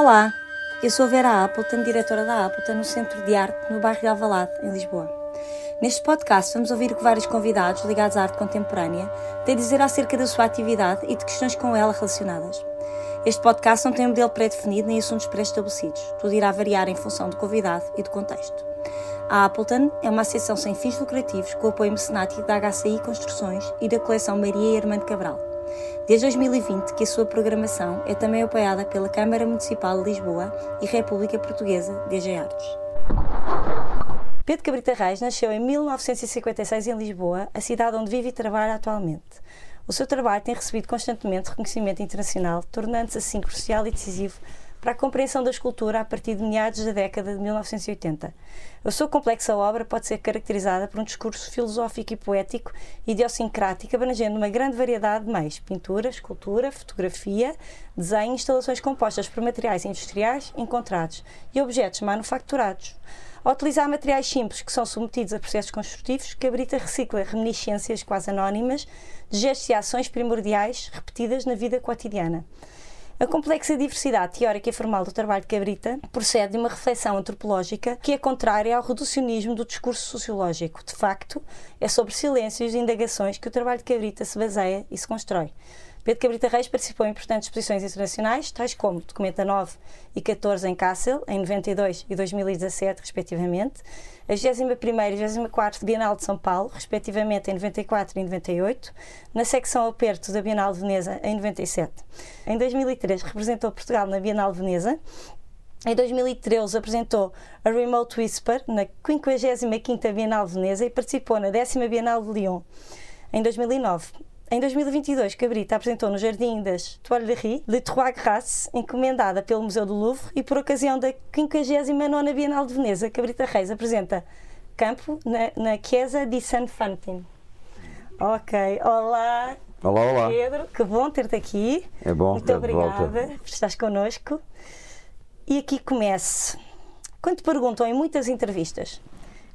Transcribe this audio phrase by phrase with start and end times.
[0.00, 0.32] Olá,
[0.82, 4.50] eu sou Vera Appleton, diretora da Appleton no Centro de Arte no bairro de Alvalade,
[4.62, 5.06] em Lisboa.
[5.78, 9.06] Neste podcast vamos ouvir o que vários convidados ligados à arte contemporânea
[9.44, 12.64] têm a dizer acerca da sua atividade e de questões com ela relacionadas.
[13.26, 16.00] Este podcast não tem um modelo pré-definido nem assuntos pré-estabelecidos.
[16.18, 18.64] Tudo irá variar em função do convidado e do contexto.
[19.28, 23.86] A Appleton é uma associação sem fins lucrativos com apoio mecenático da HCI Construções e
[23.86, 25.59] da coleção Maria e Armando Cabral.
[26.10, 30.52] Desde 2020 que a sua programação é também apoiada pela Câmara Municipal de Lisboa
[30.82, 32.66] e República Portuguesa DG Artes.
[34.44, 39.22] Pedro Cabrita Reis nasceu em 1956 em Lisboa, a cidade onde vive e trabalha atualmente.
[39.86, 44.34] O seu trabalho tem recebido constantemente reconhecimento internacional, tornando-se assim crucial e decisivo
[44.80, 48.34] para a compreensão da escultura a partir de meados da década de 1980.
[48.82, 52.72] A sua complexa obra pode ser caracterizada por um discurso filosófico e poético
[53.06, 57.54] idiosincrático, abrangendo uma grande variedade de meios: pintura, escultura, fotografia,
[57.96, 61.22] desenho instalações compostas por materiais industriais encontrados
[61.54, 62.96] e objetos manufaturados.
[63.42, 68.86] Ao utilizar materiais simples que são submetidos a processos construtivos, Cabrita recicla reminiscências quase anónimas
[69.30, 72.44] de gestos e ações primordiais repetidas na vida cotidiana.
[73.20, 77.98] A complexa diversidade teórica e formal do trabalho de Cabrita procede de uma reflexão antropológica
[78.00, 80.82] que é contrária ao reducionismo do discurso sociológico.
[80.82, 81.42] De facto,
[81.78, 85.52] é sobre silêncios e indagações que o trabalho de Cabrita se baseia e se constrói.
[86.02, 89.76] Pedro Cabrita Reis participou em importantes exposições internacionais, tais como Documenta 9
[90.16, 93.82] e 14 em Kassel, em 92 e 2017, respectivamente,
[94.30, 98.94] a 21 e 24 Bienal de São Paulo, respectivamente em 94 e 98,
[99.34, 101.92] na secção Aperto da Bienal de Veneza, em 97.
[102.46, 105.00] Em 2003 representou Portugal na Bienal de Veneza
[105.84, 107.32] em 2013 apresentou
[107.64, 112.60] a Remote Whisper na 55ª Bienal de Veneza e participou na 10 Bienal de Lyon.
[113.32, 114.12] Em 2009
[114.50, 119.94] em 2022, Cabrita apresentou no Jardim das Tuileries de Trois Grâces, encomendada pelo Museu do
[119.94, 124.24] Louvre, e por ocasião da 59ª Bienal de Veneza, Cabrita Reis apresenta
[124.76, 127.24] Campo na, na Chiesa di San Fantin.
[128.20, 129.56] Ok, olá.
[129.84, 130.28] Olá, olá.
[130.28, 131.86] Pedro, que bom ter-te aqui.
[132.04, 132.32] É bom.
[132.32, 134.40] Muito obrigada por estares connosco.
[135.46, 136.58] E aqui começo.
[137.22, 139.00] Quando te perguntam em muitas entrevistas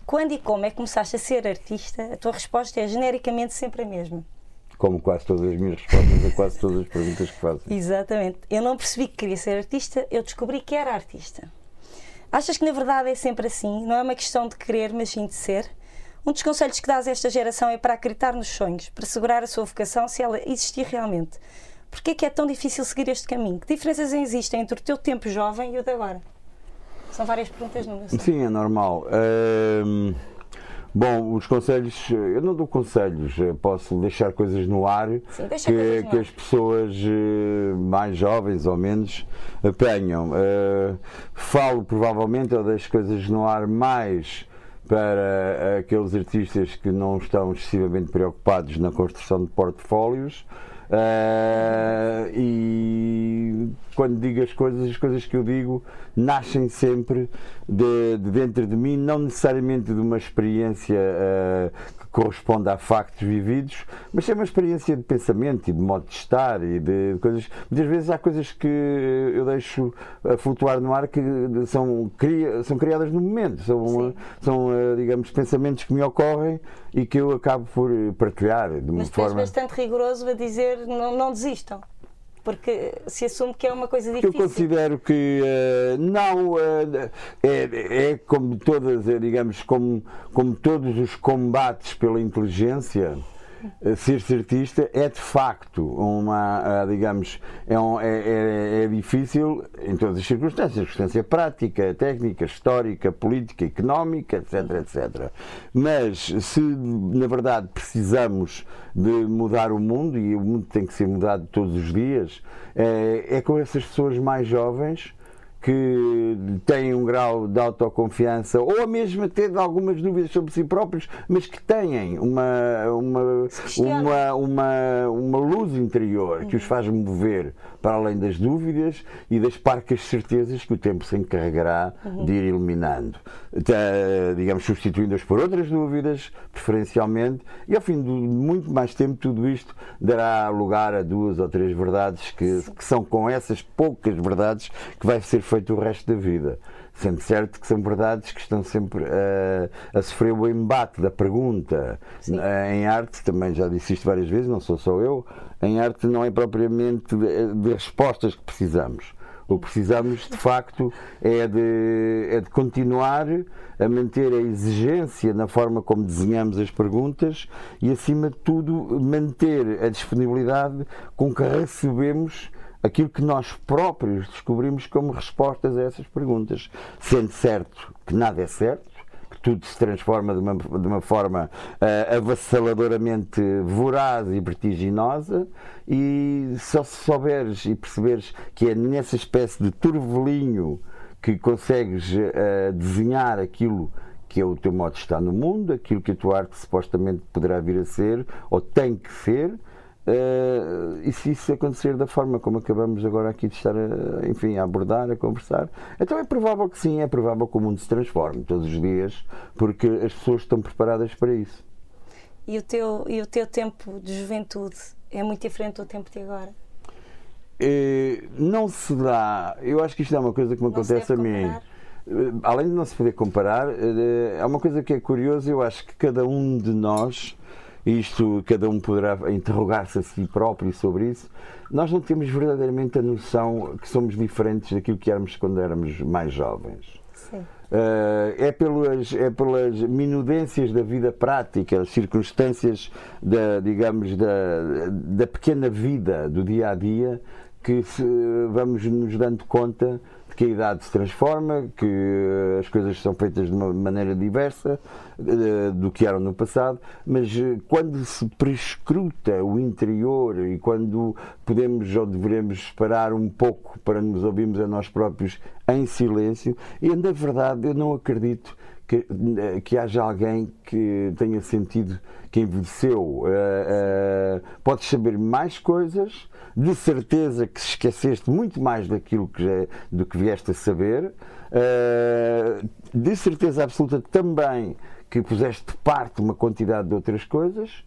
[0.05, 3.81] quando e como é que começaste a ser artista, a tua resposta é genericamente sempre
[3.81, 4.23] a mesma
[4.77, 7.77] como quase todas as minhas respostas a quase todas as perguntas que fazem.
[7.77, 8.39] Exatamente.
[8.49, 11.51] Eu não percebi que queria ser artista, eu descobri que era artista.
[12.31, 13.85] Achas que na verdade é sempre assim?
[13.85, 15.69] Não é uma questão de querer, mas sim de ser?
[16.25, 19.43] Um dos conselhos que dás a esta geração é para acreditar nos sonhos, para segurar
[19.43, 21.39] a sua vocação se ela existir realmente.
[21.89, 23.59] Porquê é que é tão difícil seguir este caminho?
[23.59, 26.21] Que diferenças existem entre o teu tempo jovem e o de agora?
[27.11, 28.09] São várias perguntas numa.
[28.09, 29.05] Sim, é normal.
[30.97, 36.09] Bom, os conselhos, eu não dou conselhos, posso deixar coisas no ar Sim, que, no
[36.09, 36.21] que ar.
[36.21, 39.27] as pessoas eh, mais jovens ou menos
[39.61, 40.29] apanham.
[40.29, 40.97] Uh,
[41.33, 44.47] falo provavelmente ou deixo coisas no ar mais
[44.87, 50.45] para aqueles artistas que não estão excessivamente preocupados na construção de portfólios.
[50.89, 55.83] Uh, e quando digo as coisas, as coisas que eu digo
[56.15, 57.29] nascem sempre
[57.67, 63.85] de, de dentro de mim, não necessariamente de uma experiência uh, corresponde a factos vividos,
[64.13, 67.49] mas é uma experiência de pensamento e de modo de estar e de coisas.
[67.69, 69.93] Muitas vezes há coisas que eu deixo
[70.23, 71.19] a flutuar no ar que
[71.65, 76.57] são, cria, são criadas no momento, são, são uh, digamos, pensamentos que me ocorrem
[76.93, 79.35] e que eu acabo por partilhar de uma Mas forma.
[79.35, 81.81] Mas bastante rigoroso a dizer não, não desistam
[82.45, 84.29] porque se assume que é uma coisa difícil.
[84.29, 86.59] Eu considero que uh, não uh,
[87.41, 93.17] é, é, como todas, é, digamos, como, como todos os combates pela inteligência.
[93.95, 100.17] Ser-se artista é de facto uma, digamos, é, um, é, é, é, difícil em todas
[100.17, 105.31] as circunstâncias, circunstância prática, técnica, histórica, política, económica, etc, etc.
[105.73, 108.65] Mas se na verdade precisamos
[108.95, 112.41] de mudar o mundo, e o mundo tem que ser mudado todos os dias,
[112.75, 115.13] é, é com essas pessoas mais jovens
[115.65, 121.47] que têm um grau de autoconfiança ou mesmo ter algumas dúvidas sobre si próprios, mas
[121.47, 122.43] que têm uma,
[122.91, 127.55] uma, uma, uma, uma luz interior que os faz mover
[127.85, 131.93] para além das dúvidas e das parcas certezas que o tempo se encarregará
[132.25, 133.19] de ir eliminando.
[134.35, 139.75] Digamos, substituindo-as por outras dúvidas, preferencialmente, e ao fim de muito mais tempo, tudo isto
[140.01, 145.05] dará lugar a duas ou três verdades que, que são com essas poucas verdades que
[145.05, 146.57] vai ser feito o resto da vida.
[146.95, 151.99] Sendo certo que são verdades que estão sempre a, a sofrer o embate da pergunta.
[152.21, 152.39] Sim.
[152.71, 155.25] Em arte, também já disse isto várias vezes, não sou só eu,
[155.61, 159.13] em arte não é propriamente de, de respostas que precisamos.
[159.47, 163.27] O que precisamos, de facto, é de, é de continuar
[163.77, 167.47] a manter a exigência na forma como desenhamos as perguntas
[167.79, 172.49] e, acima de tudo, manter a disponibilidade com que recebemos
[172.85, 176.69] aquilo que nós próprios descobrimos como respostas a essas perguntas.
[176.99, 178.89] Sendo certo que nada é certo,
[179.31, 181.49] que tudo se transforma de uma, de uma forma
[181.81, 185.47] uh, avassaladoramente voraz e vertiginosa,
[185.87, 190.79] e só se souberes e perceberes que é nessa espécie de turvelinho
[191.21, 193.91] que consegues uh, desenhar aquilo
[194.29, 197.23] que é o teu modo de estar no mundo, aquilo que a tua arte supostamente
[197.31, 199.57] poderá vir a ser, ou tem que ser,
[200.07, 204.55] Uh, e se isso acontecer da forma como acabamos agora aqui de estar a, enfim,
[204.55, 205.67] a abordar, a conversar,
[205.99, 209.25] então é provável que sim, é provável que o mundo se transforme todos os dias,
[209.55, 211.63] porque as pessoas estão preparadas para isso.
[212.47, 214.75] E o teu, e o teu tempo de juventude
[215.09, 216.53] é muito diferente do tempo de agora?
[217.59, 221.13] Uh, não se dá, eu acho que isto é uma coisa que me não acontece
[221.13, 221.47] a mim.
[222.05, 225.83] Uh, além de não se poder comparar, é uma coisa que é curiosa, eu acho
[225.83, 227.35] que cada um de nós
[227.85, 231.29] isto cada um poderá interrogar-se a si próprio sobre isso.
[231.69, 236.33] Nós não temos verdadeiramente a noção que somos diferentes daquilo que éramos quando éramos mais
[236.33, 236.99] jovens.
[237.13, 237.37] Sim.
[237.37, 242.91] Uh, é, pelas, é pelas minudências da vida prática, as circunstâncias
[243.21, 247.21] da, digamos, da, da pequena vida do dia a dia
[247.63, 248.03] que se,
[248.51, 249.99] vamos nos dando conta
[250.35, 254.79] que a idade se transforma, que as coisas são feitas de uma maneira diversa
[255.17, 261.15] uh, do que eram no passado, mas uh, quando se prescruta o interior e quando
[261.45, 266.93] podemos ou devemos parar um pouco para nos ouvirmos a nós próprios em silêncio, e
[266.93, 271.97] na verdade eu não acredito que, uh, que haja alguém que tenha sentido
[272.29, 273.23] que envelheceu.
[274.61, 280.05] podes saber mais coisas de certeza que se esqueceste muito mais daquilo que já, do
[280.05, 281.05] que vieste a saber,
[281.51, 284.77] uh, de certeza absoluta também
[285.09, 287.83] que puseste de parte uma quantidade de outras coisas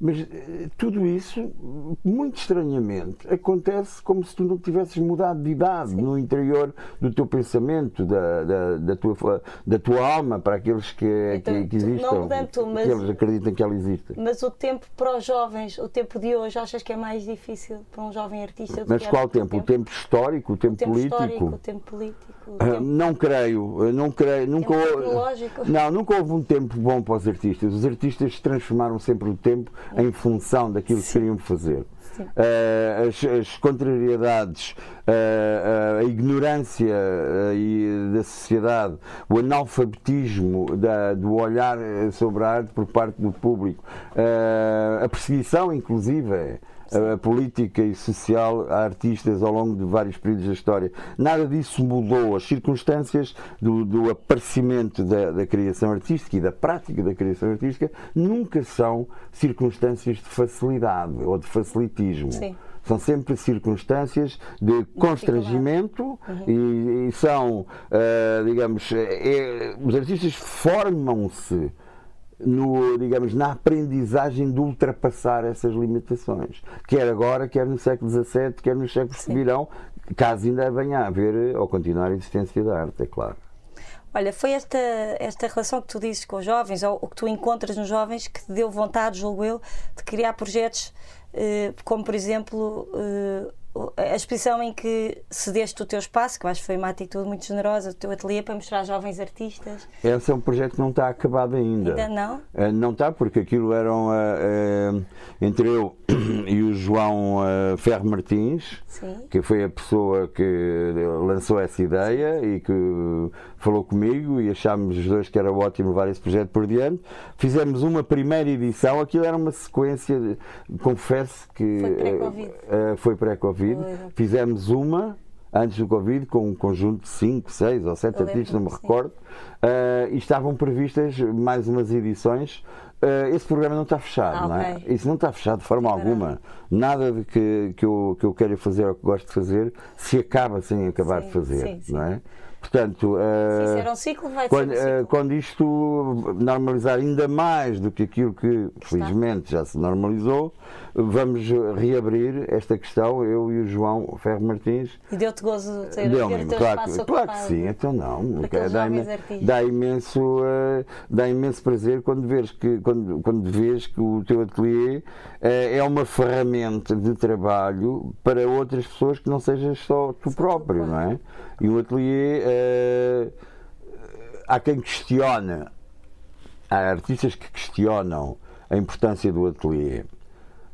[0.00, 1.52] mas eh, tudo isso,
[2.04, 6.02] muito estranhamente, acontece como se tu não tivesses mudado de idade Sim.
[6.02, 11.34] no interior do teu pensamento, da, da, da, tua, da tua alma, para aqueles que,
[11.34, 14.14] então, que, que existem, não mudando mas, que eles acreditam que ela existe.
[14.16, 17.78] Mas o tempo para os jovens, o tempo de hoje, achas que é mais difícil
[17.90, 18.84] para um jovem artista?
[18.86, 19.48] Mas qual tempo?
[19.48, 19.56] tempo?
[19.56, 21.22] O tempo histórico, o tempo, o tempo político?
[21.22, 22.37] Histórico, o tempo político.
[22.58, 22.80] Ah.
[22.80, 27.74] Não creio, não creio, nunca houve, não, nunca houve um tempo bom para os artistas.
[27.74, 31.06] Os artistas transformaram sempre o tempo em função daquilo Sim.
[31.06, 31.84] que queriam fazer.
[32.20, 34.72] Uh, as, as, contrariedades,
[35.06, 36.94] uh, uh, a ignorância
[38.12, 38.96] da sociedade,
[39.28, 41.78] o analfabetismo da, do olhar
[42.12, 43.84] sobre a arte por parte do público,
[45.00, 46.58] a perseguição, inclusive
[46.92, 50.92] a, política e social a artistas ao longo de vários períodos da história.
[51.16, 52.36] Nada disso mudou.
[52.36, 57.90] As circunstâncias do, do aparecimento da, da, criação artística e da prática da criação artística
[58.14, 62.32] nunca são circunstâncias de facilidade ou de facilitismo.
[62.32, 62.54] Sim
[62.88, 66.44] são sempre circunstâncias de constrangimento uhum.
[66.46, 71.70] e, e, são, uh, digamos, é, os artistas formam-se
[72.38, 76.62] no, digamos, na aprendizagem de ultrapassar essas limitações.
[76.86, 79.68] Quer agora, quer no século XVII, quer nos séculos que virão,
[80.16, 83.36] caso ainda venha a haver ou continuar a existência da arte, é claro.
[84.14, 84.78] Olha, foi esta,
[85.20, 88.26] esta relação que tu dizes com os jovens, ou o que tu encontras nos jovens,
[88.26, 89.60] que te deu vontade, julgo eu,
[89.96, 90.94] de criar projetos
[91.32, 93.52] eh, como, por exemplo, eh,
[93.96, 97.28] a exposição em que cedeste o teu espaço, que eu acho que foi uma atitude
[97.28, 99.88] muito generosa, o teu ateliê para mostrar jovens artistas.
[100.02, 101.90] Esse é um projeto que não está acabado ainda.
[101.90, 102.36] Ainda não?
[102.54, 105.06] Uh, não está, porque aquilo eram uh, uh,
[105.40, 105.94] entre eu
[106.46, 107.38] e o João
[107.76, 109.26] Ferro Martins, Sim.
[109.30, 110.92] que foi a pessoa que
[111.24, 112.72] lançou essa ideia e que
[113.56, 117.02] falou comigo e achámos os dois que era ótimo levar esse projeto por diante.
[117.36, 120.38] Fizemos uma primeira edição, aquilo era uma sequência,
[120.82, 122.52] confesso que foi pré-Covid.
[122.96, 123.57] foi pré-Covid.
[124.14, 125.16] Fizemos uma
[125.52, 129.08] antes do Covid, com um conjunto de 5, 6 ou 7 artistas, não me recordo,
[129.10, 132.62] uh, e estavam previstas mais umas edições.
[133.00, 134.76] Uh, esse programa não está fechado, ah, não é?
[134.76, 134.94] Okay.
[134.94, 136.40] Isso não está fechado de forma alguma.
[136.70, 140.18] Nada de que, que, eu, que eu quero fazer ou que gosto de fazer se
[140.18, 141.92] acaba sem acabar sim, de fazer, sim, sim.
[141.92, 142.20] não é?
[142.60, 145.02] Portanto, uh, se um ciclo, vai quando, ser um ciclo.
[145.02, 148.88] Uh, quando isto normalizar ainda mais do que aquilo que, Está.
[148.88, 150.52] felizmente, já se normalizou,
[151.00, 154.90] vamos reabrir esta questão, eu e o João Ferro Martins.
[155.12, 158.42] E deu-te gozo ter Deu ver claro, espaço claro que sim, então não.
[158.72, 159.06] Dá, imen-
[159.42, 164.40] dá imenso, eh, dá imenso prazer quando vês que, quando, quando vês que o teu
[164.42, 165.00] ateliê
[165.40, 170.84] eh, é uma ferramenta de trabalho para outras pessoas que não sejas só tu próprio,
[170.84, 171.18] não é?
[171.60, 173.28] E o ateliê, eh,
[174.48, 175.64] há quem questione,
[176.68, 178.36] há artistas que questionam
[178.68, 180.02] a importância do ateliê.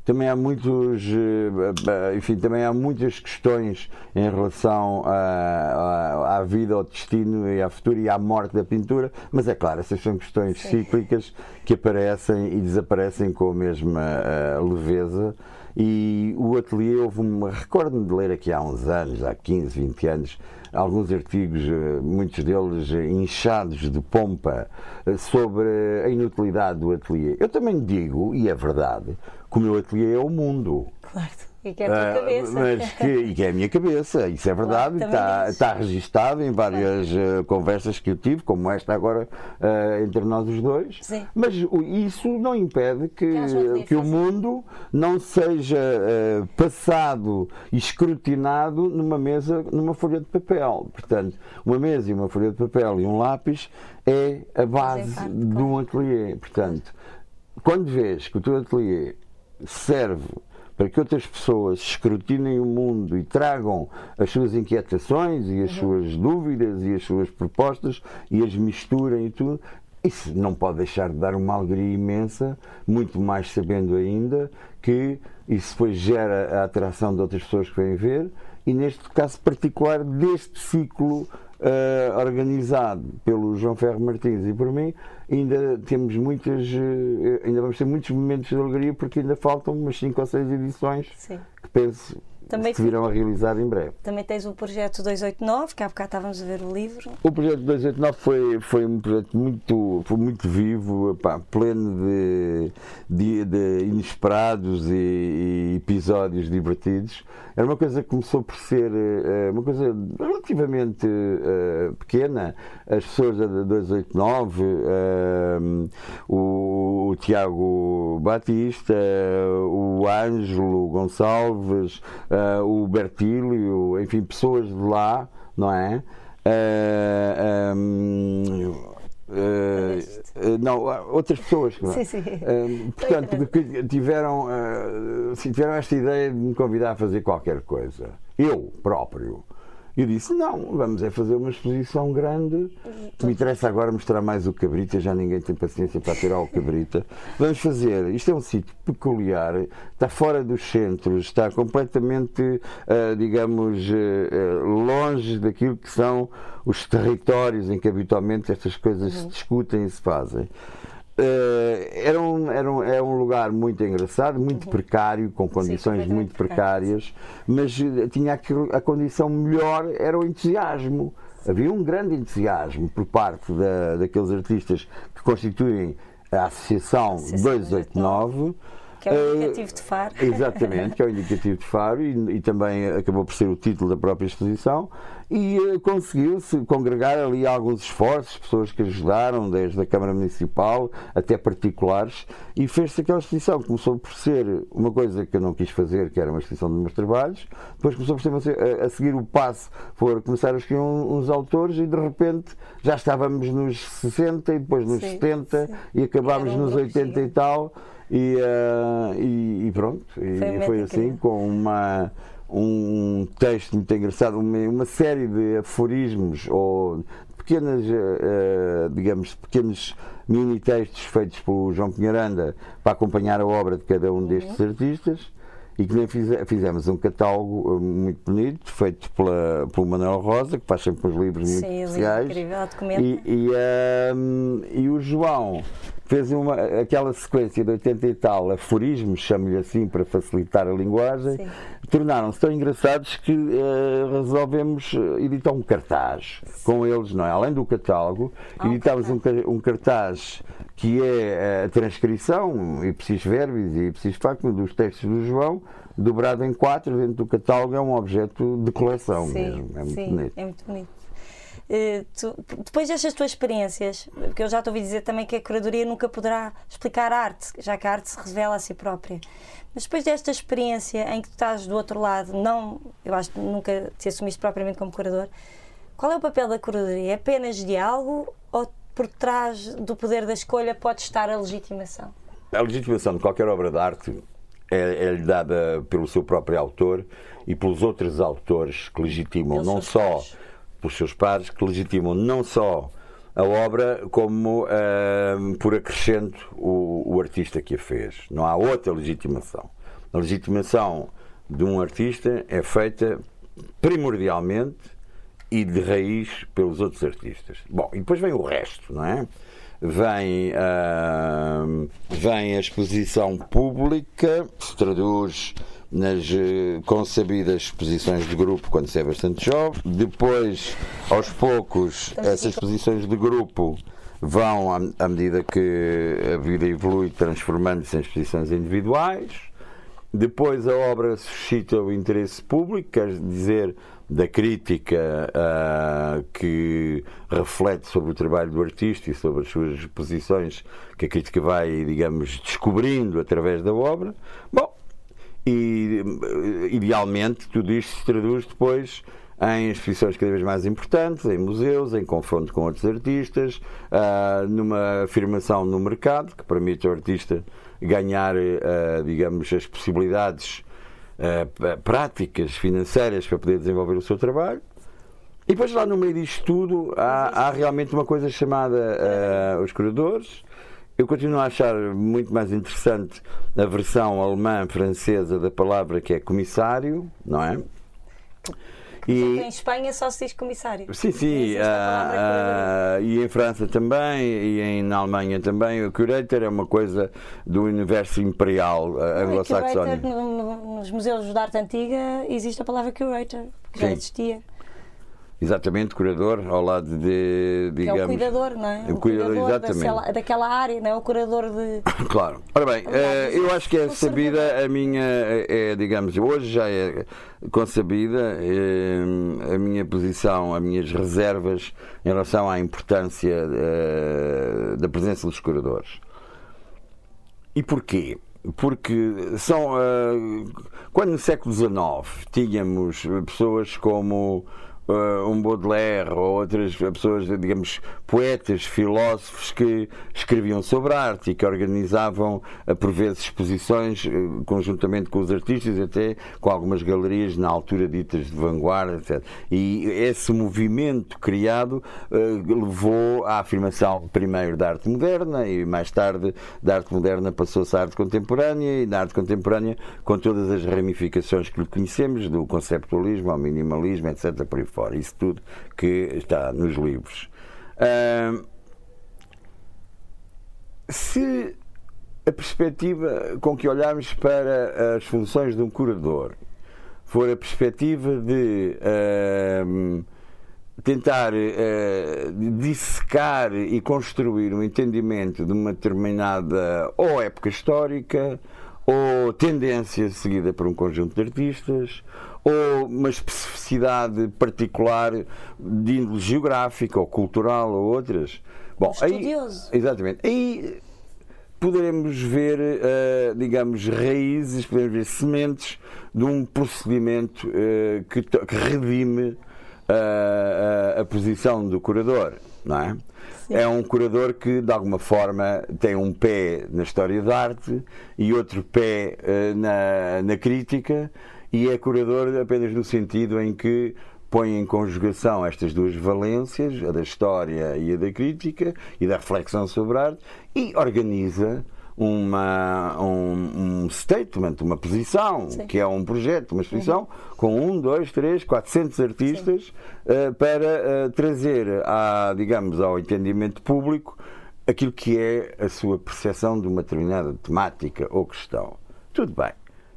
[0.04, 6.74] Também há muitos, eh, enfim, também há muitas questões em relação à, à- à vida,
[6.74, 10.18] ao destino e à futuro e à morte da pintura, mas é claro, essas são
[10.18, 11.32] questões cíclicas
[11.64, 15.34] que aparecem e desaparecem com a mesma eh, leveza.
[15.76, 17.50] E o ateliê, houve uma.
[17.50, 20.38] Recordo-me de ler aqui há uns anos, há 15, 20 anos,
[20.72, 24.68] alguns artigos, eh, muitos deles eh, inchados de pompa,
[25.04, 25.66] eh, sobre
[26.04, 27.36] a inutilidade do ateliê.
[27.40, 29.16] Eu também digo, e é verdade,
[29.54, 30.88] que o meu ateliê é o mundo.
[31.00, 31.30] Claro.
[31.64, 32.52] E que é a tua Ah, cabeça.
[32.52, 36.42] mas que, e que é a minha cabeça, isso é verdade, Claro, está, está registado
[36.42, 39.26] em várias eh, conversas que eu tive, como esta agora
[39.58, 40.98] eh, entre nós os dois.
[41.00, 41.24] Sim.
[41.34, 43.32] Mas isso não impede que,
[43.76, 50.26] Que que o mundo não seja eh, passado e escrutinado numa mesa, numa folha de
[50.26, 50.90] papel.
[50.92, 51.34] Portanto,
[51.64, 53.70] uma mesa e uma folha de papel e um lápis
[54.04, 55.66] é a base parte, de claro.
[55.66, 56.36] um ateliê.
[56.36, 56.92] Portanto,
[57.62, 59.14] quando vês que o teu ateliê
[59.66, 60.28] serve
[60.76, 66.16] para que outras pessoas escrutinem o mundo e tragam as suas inquietações e as suas
[66.16, 69.60] dúvidas e as suas propostas e as misturem e tudo,
[70.02, 74.50] isso não pode deixar de dar uma alegria imensa, muito mais sabendo ainda
[74.82, 75.18] que
[75.48, 78.30] isso depois gera a atração de outras pessoas que vêm ver
[78.66, 81.28] e neste caso particular deste ciclo
[81.64, 84.92] eh, organizado pelo João Ferro Martins e por mim,
[85.30, 89.98] ainda temos muitas, eh, ainda vamos ter muitos momentos de alegria porque ainda faltam umas
[89.98, 91.40] 5 ou 6 edições Sim.
[91.62, 93.92] que penso Também que se virão a realizar em breve.
[94.02, 97.10] Também tens o projeto 289, que há bocado estávamos a ver o livro.
[97.22, 102.72] O projeto 289 foi, foi um projeto muito, foi muito vivo, pá, pleno de,
[103.08, 107.24] de, de inesperados e, e episódios divertidos.
[107.56, 112.54] Era uma coisa que começou por ser eh, uma coisa relativamente eh, pequena.
[112.84, 115.58] As pessoas da 289, eh,
[116.28, 118.94] o, o Tiago Batista,
[119.70, 122.02] o Ângelo Gonçalves,
[122.34, 126.02] eh, o Bertílio, enfim, pessoas de lá, não é?
[126.44, 127.84] Ehm,
[129.32, 129.98] eh,
[130.36, 131.80] eh, não, há outras pessoas.
[131.80, 132.04] não é?
[132.04, 132.22] Sim, sim.
[132.26, 134.46] Eh, portanto, que tiveram,
[135.36, 138.10] sim, tiveram esta ideia de me convidar a fazer qualquer coisa.
[138.36, 139.44] Eu próprio.
[139.96, 142.68] Eu disse, não, vamos é fazer uma exposição grande.
[143.22, 147.06] Me interessa agora mostrar mais o Cabrita, já ninguém tem paciência para tirar o Cabrita.
[147.38, 149.54] Vamos fazer, isto é um sítio peculiar,
[149.92, 156.28] está fora dos centros, está completamente, ah, digamos, eh, eh, longe daquilo que são
[156.66, 160.48] os territórios em que habitualmente estas coisas se discutem e se fazem.
[161.16, 166.12] Eh, era, um, era um, é um lugar muito engraçado, muito precário, com condições completamente
[166.12, 167.14] muito precárias,
[167.46, 171.14] mas eh, tinha aquilo- a condição melhor era o entusiasmo.
[171.46, 175.96] Havia um grande entusiasmo por parte da, daqueles artistas que constituem
[176.32, 178.54] a Associação Associação 289.
[179.04, 180.14] Que é o Eh, indicativo de Faro.
[180.20, 183.90] Exatamente, que é o indicativo de Faro e, e também acabou por ser o título
[183.90, 184.88] da própria exposição.
[185.30, 191.36] E eh, conseguiu-se congregar ali alguns esforços, pessoas que ajudaram, desde a Câmara Municipal até
[191.36, 193.60] particulares, e fez-se aquela exposição.
[193.62, 196.76] Começou por ser uma coisa que eu não quis fazer, que era uma exposição de
[196.76, 197.46] meus trabalhos,
[197.76, 201.28] depois começou por ser a, a seguir o passo, por começar a escolher um- uns
[201.30, 205.74] autores, e de repente já estávamos nos 60 e depois nos Sim, 70 sim.
[205.94, 207.72] e acabámos um nos grupo 80 e tal.
[208.10, 212.12] E, eh, e, e pronto, e Foi um foi, assim com uma,
[212.48, 217.02] um texto muito engraçado, uma, uma série de aforismos ou
[217.38, 219.94] pequenas, eh, digamos, pequenos
[220.28, 224.68] mini textos feitos pelo João Pinharanda para acompanhar a obra de cada um destes Uhum.
[224.68, 225.32] artistas
[225.78, 230.64] e que nem fize- fizemos um catálogo muito bonito, feito pela, pelo Manuel Rosa, que
[230.66, 232.26] faz sempre uns livros muito Sim, livro especiais.
[232.30, 232.58] incrível.
[233.02, 233.48] E, e,
[234.12, 235.62] ahm, e o João
[236.06, 241.36] fez uma, aquela sequência de 80 e tal aforismos, chamo-lhe assim para facilitar a linguagem,
[241.38, 241.46] Sim.
[241.90, 247.30] tornaram-se tão engraçados que eh, resolvemos eh, editar um cartaz com eles, não é?
[247.30, 250.42] Além do catálogo, Ah, um editámos um, ca- um cartaz
[250.76, 255.62] que é a transcrição, ipsis verbis e ipsis facto, dos textos do João,
[255.96, 259.94] dobrado em quatro dentro do catálogo, é um objeto de coleção Sim, mesmo, é muito
[259.94, 260.32] sim, bonito.
[260.36, 261.03] é muito bonito.
[261.68, 265.40] Uh, tu, depois destas tuas experiências, porque eu já te ouvi dizer também que a
[265.40, 269.20] curadoria nunca poderá explicar a arte, já que a arte se revela a si própria.
[269.74, 273.38] Mas depois desta experiência em que tu estás do outro lado, não, eu acho que
[273.38, 275.28] nunca te assumiste propriamente como curador,
[275.96, 277.12] qual é o papel da curadoria?
[277.12, 282.12] É apenas diálogo ou por trás do poder da escolha pode estar a legitimação?
[282.52, 284.22] A legitimação de qualquer obra de arte
[284.70, 287.04] é, é dada pelo seu próprio autor
[287.46, 290.36] e pelos outros autores que legitimam pelos não só pares.
[290.84, 292.90] Pelos seus pares, que legitimam não só
[293.34, 298.26] a obra como uh, por acrescento o, o, artista que a fez.
[298.30, 299.70] Não há outra legitimação.
[300.12, 301.08] A legitimação
[301.48, 303.18] de um artista é feita
[303.80, 304.76] primordialmente
[305.50, 307.58] e de raiz pelos outros artistas.
[307.68, 309.26] Bom, e depois vem o resto, não é?
[309.80, 315.54] Vem, uh, vem a exposição pública, se traduz
[315.94, 319.80] nas uh, concebidas exposições de grupo quando se é bastante jovem.
[319.84, 320.76] Depois,
[321.08, 323.78] aos poucos, essas exposições de grupo
[324.20, 329.30] vão, à, à medida que a vida evolui, transformando-se em exposições individuais.
[330.12, 333.74] Depois a obra suscita o interesse público, quer dizer,
[334.10, 340.64] da crítica uh, que reflete sobre o trabalho do artista e sobre as suas posições
[340.98, 344.14] que a crítica vai, digamos, descobrindo através da obra.
[344.52, 344.74] Bom,
[345.46, 346.02] e
[346.70, 349.02] idealmente tudo isto se traduz depois
[349.40, 353.60] em exposições cada vez mais importantes, em museus, em confronto com outros artistas,
[353.90, 357.44] uh, numa afirmação no mercado que permite ao artista
[357.80, 360.64] ganhar, uh, digamos, as possibilidades
[361.18, 364.62] uh, práticas financeiras para poder desenvolver o seu trabalho.
[365.46, 368.96] E depois lá no meio disto tudo há, há realmente uma coisa chamada
[369.62, 370.42] os curadores.
[370.96, 373.20] Eu continuo a achar muito mais interessante
[373.56, 377.58] a versão alemã francesa da palavra que é comissário, não é?
[379.06, 380.86] E, em Espanha só se diz comissário.
[380.94, 381.56] Sim, sim.
[381.56, 385.84] Uh, uh, e em França também, e em, na Alemanha também.
[385.84, 387.10] O curator é uma coisa
[387.46, 390.08] do universo imperial uh, anglo-saxónico.
[390.08, 394.40] No, nos museus de arte antiga existe a palavra curator, que já existia.
[395.40, 398.00] Exatamente, curador, ao lado de, digamos...
[398.00, 398.84] É o cuidador, não é?
[398.88, 400.12] O, o cuidador, cuidador exatamente.
[400.14, 400.94] daquela área, não é?
[400.94, 401.82] O curador de...
[402.08, 402.40] Claro.
[402.54, 402.90] Ora bem, uh,
[403.32, 407.04] eu acho que é sabida a minha, é, digamos, hoje já é
[407.50, 411.74] consabida é, a minha posição, as minhas reservas
[412.04, 416.00] em relação à importância uh, da presença dos curadores.
[417.54, 418.18] E porquê?
[418.56, 419.70] Porque são...
[420.92, 424.44] Quando no século XIX tínhamos pessoas como
[424.88, 431.44] uh, um Baudelaire ou outras pessoas, digamos, poetas, filósofos que escreviam sobre arte e que
[431.44, 437.48] organizavam, uh, por vezes, exposições uh, conjuntamente com os artistas, até com algumas galerias na
[437.48, 439.22] altura ditas de vanguarda, etc.
[439.50, 446.76] E esse movimento criado levou à afirmação, primeiro, da arte moderna e mais tarde da
[446.76, 451.60] arte moderna passou-se à arte contemporânea e na arte contemporânea com todas as ramificações que
[451.60, 454.44] lhe conhecemos, do conceptualismo ao minimalismo, etc.
[454.44, 454.96] Por aí fora.
[454.96, 455.40] Isso tudo
[455.76, 457.30] que está nos livros.
[457.76, 458.44] Uh,
[460.88, 461.56] se
[462.26, 466.34] a perspectiva com que olhamos para as funções de um curador
[467.04, 470.04] for a perspectiva de uh,
[470.82, 478.40] tentar uh, dissecar e construir um entendimento de uma determinada ou época histórica
[478.86, 482.02] ou tendência seguida por um conjunto de artistas
[482.44, 485.12] ou uma especificidade particular
[485.58, 488.42] de índole geográfica ou cultural ou outras.
[488.78, 489.70] Bom, estudioso.
[489.72, 490.20] Aí, exatamente.
[490.22, 490.82] Aí
[491.58, 495.78] poderemos ver, uh, digamos, raízes, podemos ver sementes
[496.14, 502.96] de um procedimento uh, que, que, redime uh, a posição do curador, não é?
[503.46, 503.54] Sim.
[503.54, 507.82] É um curador que, de alguma forma, tem um pé na história da arte
[508.18, 509.18] e outro pé
[509.54, 511.10] na, na crítica
[511.54, 513.94] e é curador apenas no sentido em que
[514.28, 519.18] põe em conjugação estas duas valências, a da história e a da crítica e da
[519.18, 521.64] reflexão sobre a arte, e organiza
[521.96, 525.68] uma, um, um statement, uma posição, Sim.
[525.68, 527.36] que é um projeto, uma exposição, uhum.
[527.36, 529.72] com um, dois, três, quatrocentos artistas
[530.06, 534.18] uh, para uh, trazer, a, digamos, ao entendimento público
[534.66, 538.76] aquilo que é a sua percepção de uma determinada temática ou questão.
[539.12, 539.52] Tudo bem.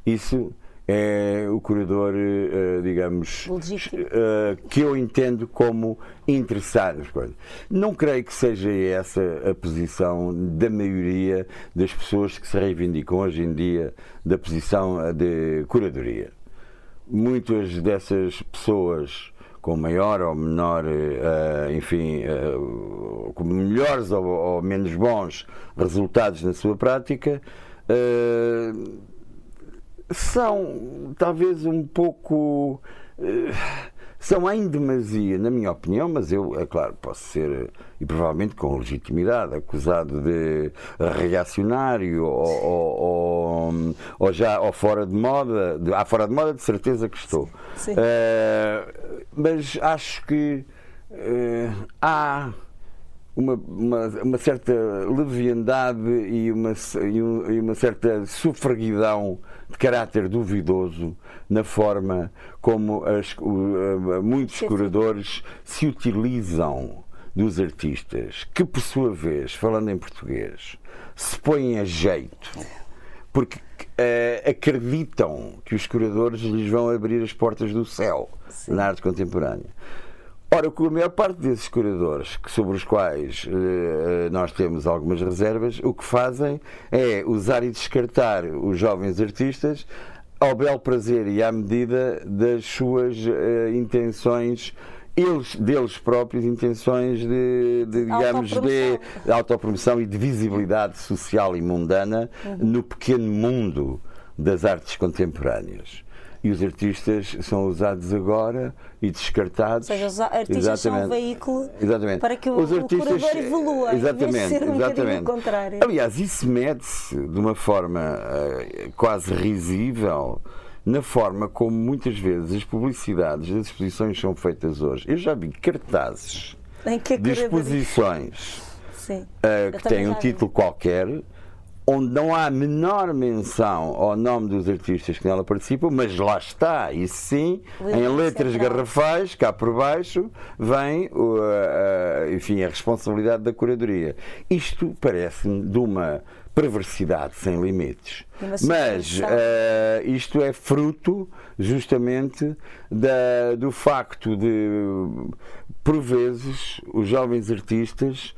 [0.05, 0.53] Isso
[0.87, 3.45] é o curador, eh, digamos,
[3.93, 7.03] eh, que eu entendo como interessado.
[7.69, 11.45] Não creio que seja essa a posição da maioria
[11.75, 13.93] das pessoas que se reivindicam hoje em dia
[14.25, 16.31] da posição de curadoria.
[17.05, 20.85] Muitas dessas pessoas com maior ou menor,
[21.75, 22.23] enfim,
[23.35, 25.45] com melhores ou, menos bons
[25.75, 27.41] resultados na sua prática,
[30.11, 32.81] são talvez um pouco
[34.19, 37.69] são em demasia, na minha opinião, mas eu, é claro, posso ser,
[38.01, 45.77] e provavelmente com legitimidade, acusado de reacionário ou, ou, ou, já ou fora de moda.
[45.77, 47.43] De, ah, fora de moda, de certeza que estou.
[47.43, 50.65] Uh, mas acho que
[51.11, 52.51] uh, há
[53.35, 54.73] uma, uma, uma, certa
[55.15, 61.15] leviandade e uma, e uma certa sufraguidão de caráter duvidoso
[61.49, 67.03] na forma como as, uh, muitos curadores se utilizam
[67.35, 70.77] dos artistas, que por sua vez, falando em português,
[71.15, 72.51] se põem a jeito,
[73.31, 78.73] porque uh, acreditam que os curadores lhes vão abrir as portas do céu Sim.
[78.73, 79.69] na arte contemporânea.
[80.49, 85.79] Ora, com a maior parte desses curadores, sobre os quais uh, nós temos algumas reservas,
[85.83, 89.85] o que fazem é usar e descartar os jovens artistas
[90.39, 94.73] ao belo prazer e à medida das suas uh, intenções
[95.17, 101.61] eles, deles próprios, intenções de, de digamos, de, de autopromoção e de visibilidade social e
[101.61, 102.57] mundana uhum.
[102.57, 103.99] no pequeno mundo
[104.37, 106.06] das artes contemporâneas
[106.47, 109.89] e os artistas são usados agora e descartados.
[109.89, 110.81] Ou seja, os artistas exatamente.
[110.81, 112.19] são um veículo exatamente.
[112.19, 115.23] para que o, os artistas, o curador evolua, exatamente, em um exatamente.
[115.23, 115.79] contrário.
[115.83, 120.41] Aliás, isso mede-se de uma forma uh, quase risível
[120.85, 125.03] na forma como muitas vezes as publicidades das exposições são feitas hoje.
[125.05, 126.55] Eu já vi cartazes
[127.19, 128.61] de exposições
[129.09, 131.07] uh, que têm um título qualquer
[131.89, 136.37] onde não há a menor menção ao nome dos artistas que nela participam, mas lá
[136.37, 143.53] está, e sim, em letras garrafais, cá por baixo, vem uh, enfim, a responsabilidade da
[143.53, 144.17] curadoria.
[144.49, 146.21] Isto parece-me de uma
[146.53, 148.25] perversidade sem limites.
[148.67, 149.23] Mas uh,
[150.03, 152.53] isto é fruto justamente
[152.91, 155.29] da, do facto de,
[155.83, 158.35] por vezes, os jovens artistas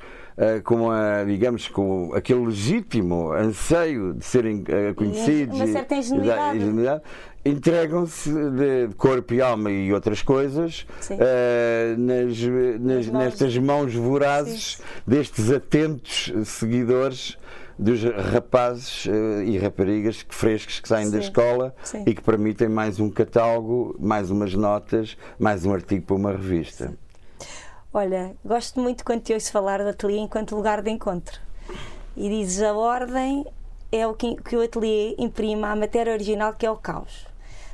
[0.63, 7.01] com a, digamos, com aquele legítimo anseio de serem uh, conhecidos uma certa ingenuidade.
[7.45, 12.37] entregam-se de corpo e alma e outras coisas uh, nas,
[12.79, 14.83] nas, nestas mãos vorazes Sim.
[15.05, 17.37] destes atentos seguidores
[17.77, 21.11] dos rapazes uh, e raparigas frescos que saem Sim.
[21.11, 22.03] da escola Sim.
[22.05, 26.93] e que permitem mais um catálogo, mais umas notas, mais um artigo para uma revista.
[27.91, 31.39] Olha, gosto muito quando te ouço falar do ateliê enquanto lugar de encontro.
[32.15, 33.45] E dizes a ordem
[33.91, 37.25] é o que, que o ateliê imprime à matéria original, que é o caos.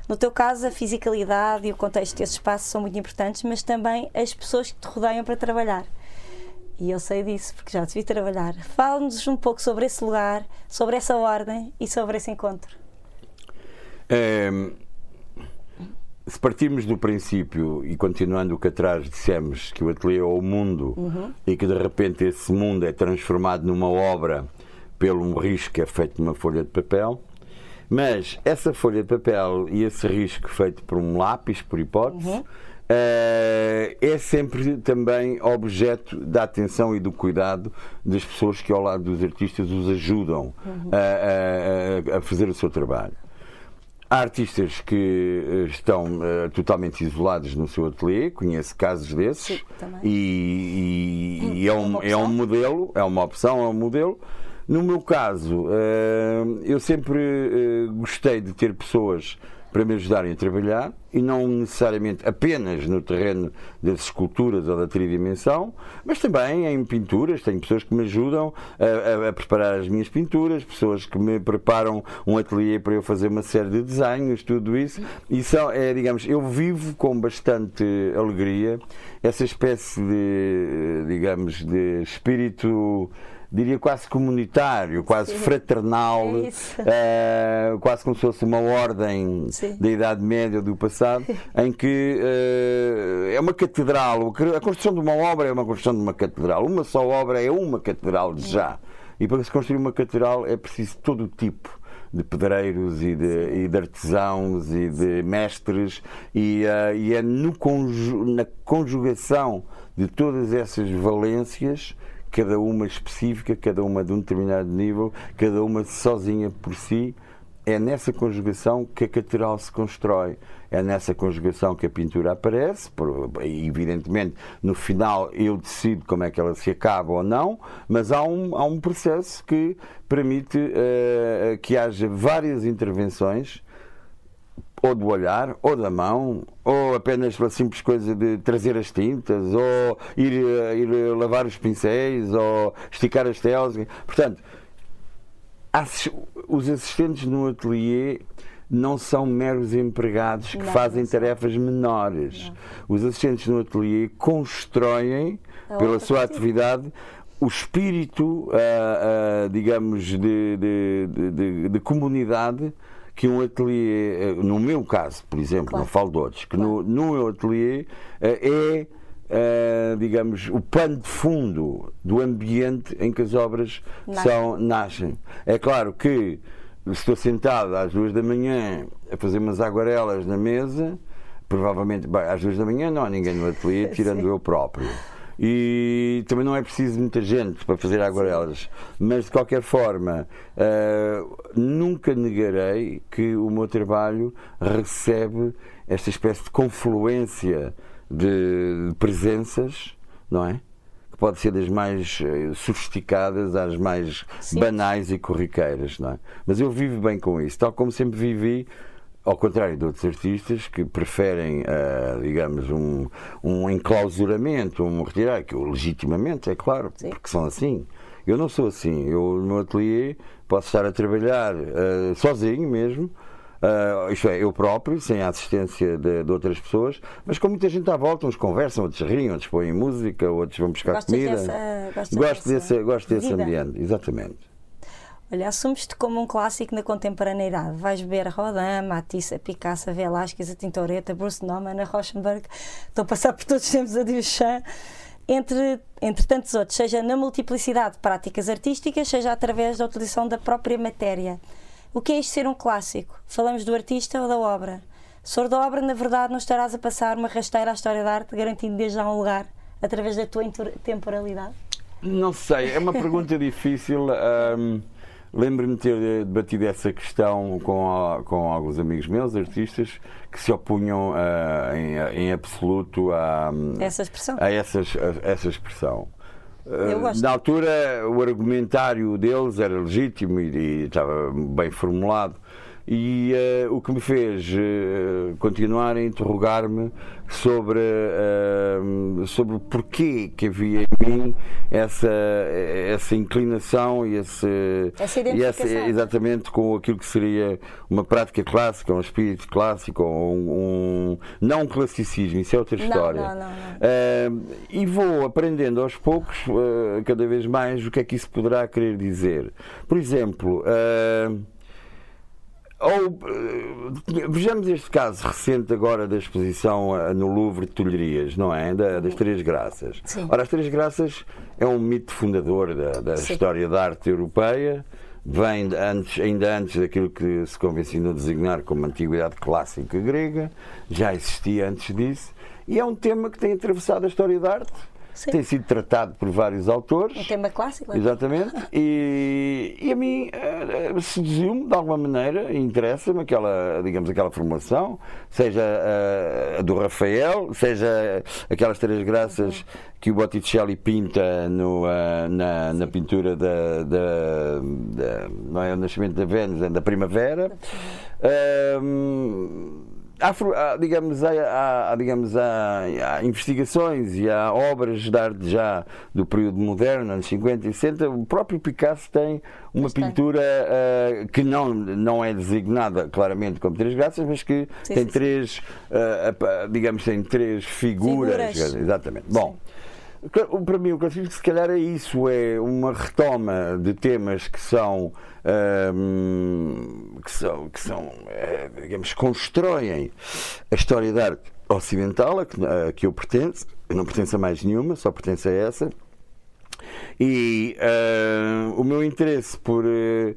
[0.08, 4.10] No teu caso, a fisicalidade e o contexto desse espaço são muito importantes, mas também
[4.14, 5.86] as pessoas que te rodeiam para trabalhar.
[6.80, 8.54] E eu sei disso, porque já te vi trabalhar.
[8.54, 12.78] Fala-nos um pouco sobre esse lugar, sobre essa ordem e sobre esse encontro.
[14.08, 14.50] É,
[16.28, 20.42] se partirmos do princípio e continuando o que atrás dissemos que o ateliê é o
[20.42, 21.32] mundo uhum.
[21.46, 24.46] e que de repente esse mundo é transformado numa obra
[24.98, 27.22] pelo um risco que é feito numa folha de papel,
[27.90, 32.44] mas essa folha de papel e esse risco feito por um lápis, por hipótese, uhum.
[32.86, 37.74] Uh, é sempre também objeto da atenção e do cuidado
[38.06, 40.92] das pessoas que, ao lado dos artistas, os ajudam uhum.
[40.92, 43.14] a, a, a, fazer o seu trabalho.
[44.08, 49.88] Há artistas que eh, estão uh, totalmente isolados no seu ateliê, conheço casos desses, Sim,
[50.04, 54.20] e, e, e é, um, é, um modelo, é uma opção, é um modelo.
[54.68, 59.40] No meu caso, uh, eu sempre uh, gostei de ter pessoas
[59.76, 63.52] para me ajudarem a trabalhar e não necessariamente apenas no terreno
[63.84, 65.74] das esculturas ou da tridimensão,
[66.06, 67.42] mas também em pinturas.
[67.42, 71.42] Tenho pessoas que me ajudam a, a, a, preparar as minhas pinturas, pessoas que me
[71.42, 75.02] preparam um ateliê para eu fazer uma série de desenhos, tudo isso.
[75.30, 77.84] E são, é, digamos, eu vivo com bastante
[78.16, 78.80] alegria
[79.22, 83.12] essa espécie de, digamos, de espírito
[83.52, 85.38] diria quase comunitário, quase Sim.
[85.40, 86.28] fraternal,
[86.80, 89.78] é uh, quase como se fosse uma ordem Sim.
[89.80, 91.26] da Idade Média do passado,
[91.58, 94.34] em que uh, é uma catedral.
[94.56, 96.66] A construção de uma obra é uma construção de uma catedral.
[96.66, 98.80] Uma só obra é uma catedral de já.
[99.20, 101.70] E para se construir uma catedral é preciso todo o tipo
[102.16, 106.02] de pedreiros e de, e de, artesãos e de mestres,
[106.34, 109.66] e, uh, e é no conju na conjugação
[109.98, 111.96] de todas essas valências
[112.36, 117.16] cada uma específica, cada uma de um determinado nível, cada uma sozinha por si,
[117.66, 120.38] é nessa conjugação que a catedral se constrói.
[120.70, 122.92] É nessa conjugação que a pintura aparece.
[123.42, 128.22] Evidentemente, no final eu decido como é que ela se acaba ou não, mas há
[128.22, 129.78] um, há um processo que
[130.10, 133.64] permite uh, que haja várias intervenções
[134.88, 139.54] ou do olhar, ou da mão, ou apenas pela simples coisa de trazer as tintas,
[139.54, 143.76] ou ir, ir lavar os pincéis, ou esticar as telas.
[144.06, 144.42] Portanto,
[146.48, 148.22] os assistentes no ateliê
[148.70, 152.50] não são meros empregados que não, fazem não tarefas menores.
[152.50, 152.96] Não.
[152.96, 156.92] Os assistentes no ateliê constroem, a pela sua atividade,
[157.40, 162.74] o espírito, uh, uh, digamos, de, de, de, de, comunidade
[163.16, 165.86] que um ateliê, uh, no meu caso, por exemplo, claro.
[165.86, 166.70] não falo de outros, que claro.
[166.70, 167.86] no, no meu ateliê
[168.22, 168.88] é
[169.26, 174.22] Uh, digamos, o pano de fundo do ambiente em que as obras Nasce.
[174.22, 175.18] são, nascem.
[175.48, 176.40] É claro que
[176.92, 181.00] estou sentado às duas da manhã a fazer umas aguarelas na mesa,
[181.50, 184.28] provavelmente, bem, às duas da manhã não há ninguém no ateliê, tirando Sim.
[184.28, 184.88] eu próprio.
[185.40, 191.38] E também não é preciso muita gente para fazer aguarelas, mas de qualquer forma, uh,
[191.56, 195.54] nunca negarei que o meu trabalho recebe
[195.88, 197.74] esta espécie de confluência
[198.10, 199.96] de presenças,
[200.30, 200.62] não é?
[201.12, 204.60] Que pode ser das mais eh, sofisticadas às mais Sim.
[204.60, 206.20] banais e corriqueiras, não é?
[206.46, 208.68] Mas eu vivo bem com isso, tal como sempre vivi
[209.26, 213.08] ao contrário de outros artistas que preferem, uh, digamos, um,
[213.44, 217.10] um enclausuramento, um retirar, que eu legitimamente, é claro, Sim.
[217.10, 217.88] porque são assim.
[218.26, 219.10] Eu não sou assim.
[219.10, 220.16] Eu, no meu ateliê,
[220.48, 223.10] posso estar a trabalhar uh, sozinho mesmo,
[223.66, 227.68] Uh, isto é, eu próprio, sem a assistência de, de, outras pessoas, mas com muita
[227.68, 231.36] gente à volta, uns conversam, outros riem, outros põem música, outros vão buscar Gostas comida.
[231.36, 234.38] Dessa, gosto, desse, gosto desse ambiente, exatamente.
[235.32, 237.78] Olha, assumes-te como um clássico na contemporaneidade.
[237.78, 242.44] Vais ver Rodin, Matisse, Picasso, Velázquez, a Tintoreta, Bruce Nauman, Ana Rauschenberg.
[242.88, 244.64] Estou a passar por todos os tempos a Duchamp.
[245.28, 250.38] Entre, entre tantos outros, seja na multiplicidade de práticas artísticas, seja através da utilização da
[250.38, 251.40] própria matéria.
[251.92, 253.20] O que é isto ser um clássico?
[253.26, 254.84] Falamos do artista ou da obra?
[255.24, 258.36] Sor da obra, na verdade, não estarás a passar uma rasteira à história da arte,
[258.36, 259.48] garantindo desde já um lugar
[259.82, 260.44] através da tua
[260.84, 261.56] temporalidade?
[262.04, 264.08] Não sei, é uma pergunta difícil.
[264.12, 264.82] Um,
[265.36, 270.00] Lembro-me de ter debatido essa questão com, com alguns amigos meus, artistas,
[270.32, 274.38] que se opunham uh, em, em, absoluto a, essa expressão.
[274.40, 276.08] A, essas, a essa expressão.
[277.22, 277.70] Na altura,
[278.10, 282.36] o argumentário deles era legítimo e, e estava bem formulado.
[282.88, 283.34] E
[283.68, 286.92] uh, o que me fez uh, continuar a interrogar-me
[287.28, 291.36] sobre, uh, sobre porquê que havia em mim
[291.72, 295.20] essa, essa inclinação e esse, essa.
[295.20, 301.18] E essa, exatamente com aquilo que seria uma prática clássica, um espírito clássico, um, um
[301.42, 303.22] não um classicismo, isso é outra história.
[303.22, 306.38] Não, não, não, e vou aprendendo aos poucos,
[307.04, 309.52] cada vez mais, o que é que isso poderá querer dizer.
[309.88, 310.64] Por exemplo,
[312.80, 318.54] ou, eh, vejamos este caso recente agora da exposição eh, no Louvre de Tulherias, não
[318.54, 318.74] é?
[318.74, 320.02] Da, das Três Graças.
[320.04, 320.28] Sim.
[320.30, 321.26] Ora, as Três Graças
[321.58, 324.86] é um mito fundador da, da história da arte europeia,
[325.26, 330.52] vem antes, ainda antes daquilo que se convencionou designar como Antiguidade Clássica Grega,
[330.90, 332.34] já existia antes disso,
[332.68, 334.74] e é um tema que tem atravessado a história da arte
[335.16, 335.32] Sim.
[335.32, 337.16] tem sido tratado por vários autores.
[337.16, 337.94] Um tema clássico.
[337.94, 337.98] É?
[337.98, 338.54] Exatamente.
[338.72, 345.00] E, e a mim uh, seduziu-me de alguma maneira, interessa-me aquela, digamos, aquela formação,
[345.30, 349.66] seja uh, a do Rafael, seja aquelas três graças uhum.
[350.02, 355.78] que o Botticelli pinta no, uh, na, na pintura da, da, da, não é, o
[355.78, 357.54] nascimento da Vênus, é da primavera.
[358.20, 365.50] Uh, há, há, digamos, há, há digamos, há, há, investigações e há obras de arte
[365.50, 368.10] já do período moderno, anos 50 e 60.
[368.10, 369.42] O próprio Picasso tem
[369.74, 374.94] uma pintura uh, que não, não é designada claramente como três graças, mas que sim,
[374.94, 375.62] tem sim, três, sim.
[375.92, 378.54] Uh, digamos, tem três figuras.
[378.54, 378.76] figuras.
[378.76, 379.26] Exatamente.
[379.30, 379.58] Bom.
[380.66, 385.12] Para mim, o que se calhar é isso: é uma retoma de temas que são
[387.24, 390.12] que são, que são eh, digamos, constroem
[390.72, 394.40] a história da arte ocidental, a que, a que eu pertenço, eu não pertenço a
[394.40, 395.90] mais nenhuma, só pertenço a essa.
[397.20, 400.36] E uh, o meu interesse por uh,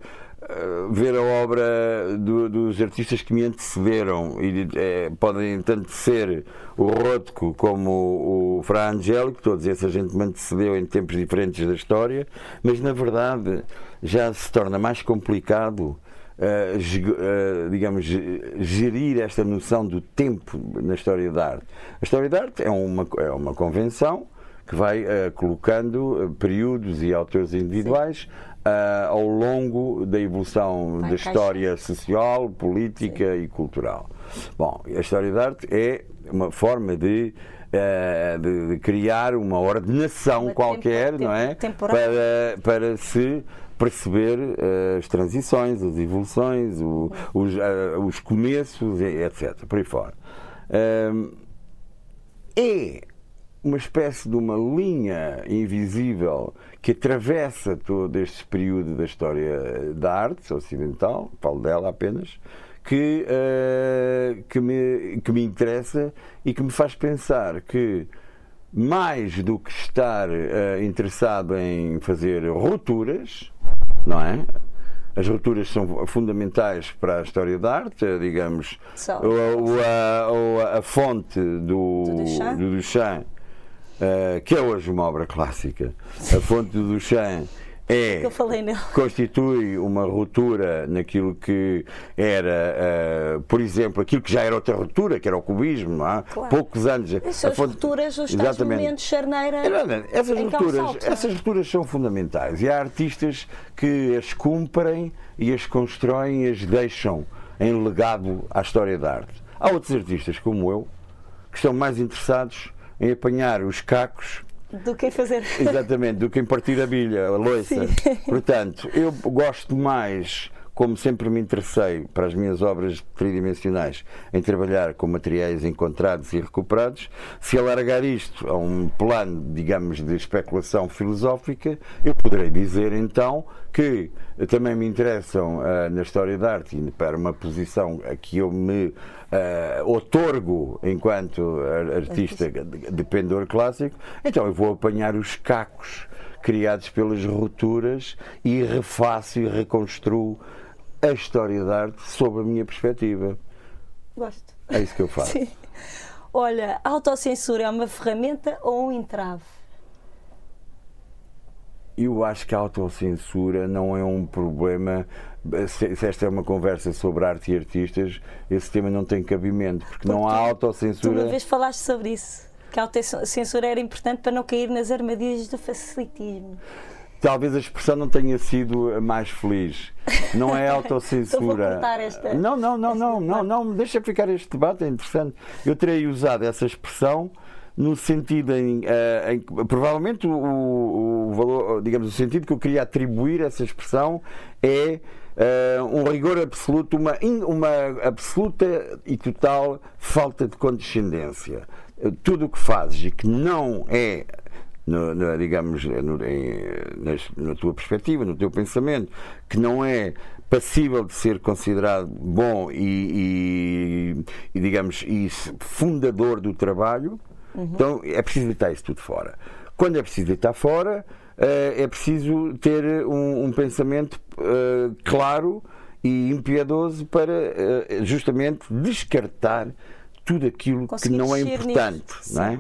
[0.91, 6.45] ver a obra do, dos artistas que me antecederam e é, podem tanto ser
[6.77, 11.67] o Rothko como o, o Fra Angélico, todos essa gente me antecedeu em tempos diferentes
[11.67, 12.27] da história,
[12.63, 13.63] mas na verdade
[14.03, 15.99] já se torna mais complicado
[16.39, 21.67] uh, digamos, gerir esta noção do tempo na história da arte.
[22.01, 24.27] A história da arte é uma, é uma convenção
[24.67, 28.29] que vai uh, colocando períodos e autores individuais
[28.67, 33.43] uh, ao longo da evolução vai da história social, política Sim.
[33.43, 34.09] e cultural.
[34.57, 37.35] Bom, a história da arte é uma forma de
[37.69, 41.55] uh, de, de, criar uma ordenação uma qualquer, tempo, não é?
[41.55, 43.45] Para, para se
[43.79, 49.65] perceber uh, as transições, as evoluções, o, os, uh, os começos, etc.
[49.67, 50.15] Por aí fora.
[50.69, 51.37] Uh,
[52.57, 53.01] é
[53.63, 60.53] uma espécie de uma linha invisível que atravessa todo este período da história da arte
[60.53, 62.39] ocidental, falo dela apenas,
[62.85, 66.13] que, uh, que, me, que me interessa
[66.45, 68.07] e que me faz pensar que
[68.73, 73.53] mais do que estar uh, interessado em fazer rupturas,
[74.07, 74.45] não é?
[75.17, 78.79] As rupturas são fundamentais para a história da arte, digamos,
[79.21, 82.05] ou, a, ou a, fonte do,
[82.57, 83.27] do Duchamp,
[84.01, 87.49] uh, que é hoje uma obra clássica, a fonte do Duchamp
[87.89, 88.23] é,
[88.93, 91.87] constitui uma ruptura naquilo que
[92.19, 96.23] era, uh, por exemplo, aquilo que já era outra ruptura, que era o cubismo, há
[96.23, 96.51] claro.
[96.51, 97.15] poucos anos.
[97.15, 97.71] Essas fonte...
[97.71, 99.63] rupturas, os tais momentos charneira.
[100.13, 106.45] essas, rupturas, essas rupturas são fundamentais e há artistas que as cumprem e as constroem
[106.45, 107.25] e as deixam
[107.59, 109.43] em legado à história da arte.
[109.59, 110.87] Há outros artistas, como eu,
[111.51, 114.43] que estão mais interessados em apanhar os cacos
[114.85, 115.43] do que fazer.
[115.59, 117.87] Exatamente, do que em partir a bilha, a loiça.
[117.87, 118.15] Sim.
[118.27, 124.95] Portanto, eu gosto mais como sempre me interessei para as minhas obras tridimensionais em trabalhar
[124.95, 131.77] com materiais encontrados e recuperados, se alargar isto a um plano, digamos, de especulação filosófica,
[132.05, 134.13] eu poderei dizer então que
[134.47, 138.49] também me interessam uh, na história da arte e para uma posição a que eu
[138.49, 138.95] me
[139.33, 141.61] uh, otorgo enquanto
[141.95, 146.07] artista de pendor clássico, então eu vou apanhar os cacos
[146.43, 150.39] criados pelas rupturas e refaço e reconstruo
[151.03, 153.39] a história da arte sob a minha perspectiva.
[154.17, 154.55] Gosto.
[154.69, 155.33] É isso que eu faço.
[155.33, 155.49] Sim.
[156.33, 159.43] Olha, a autocensura é uma ferramenta ou um entrave?
[162.01, 165.05] Eu acho que a autocensura não é um problema.
[165.67, 170.07] Se, esta é uma conversa sobre arte e artistas, esse tema não tem cabimento, porque,
[170.07, 171.15] porque não há autocensura.
[171.15, 174.93] Tu uma vez falaste sobre isso, que a autocensura era importante para não cair nas
[174.93, 176.57] armadilhas do facilitismo
[177.21, 179.93] talvez a expressão não tenha sido a mais feliz.
[180.35, 181.81] Não é autocensura.
[181.99, 185.35] esta, não, não, não, não, não, não, deixa ficar este debate, é interessante.
[185.65, 187.31] Eu terei usado essa expressão
[187.79, 192.83] no sentido em, uh, em provavelmente o, o, valor, digamos, o sentido que eu queria
[192.83, 194.21] atribuir a essa expressão
[194.61, 194.99] é
[195.37, 197.69] uh, um rigor absoluto, uma, uma
[198.03, 201.63] absoluta e total falta de condescendência.
[202.25, 204.27] Tudo o que fazes e que não é
[204.85, 206.65] no, no, digamos, no, em,
[207.37, 209.13] na tua perspectiva, no teu pensamento,
[209.49, 210.15] que não é
[210.51, 215.29] passível de ser considerado bom e, e, e digamos, e
[215.61, 217.21] fundador do trabalho,
[217.59, 217.71] uhum.
[217.75, 219.35] então é preciso deitar isso tudo fora.
[219.77, 221.05] Quando é preciso deitar fora,
[221.37, 225.63] uh, é preciso ter um, um pensamento uh, claro
[226.03, 229.69] e impiedoso para uh, justamente descartar
[230.25, 232.55] tudo aquilo que não é importante, não é?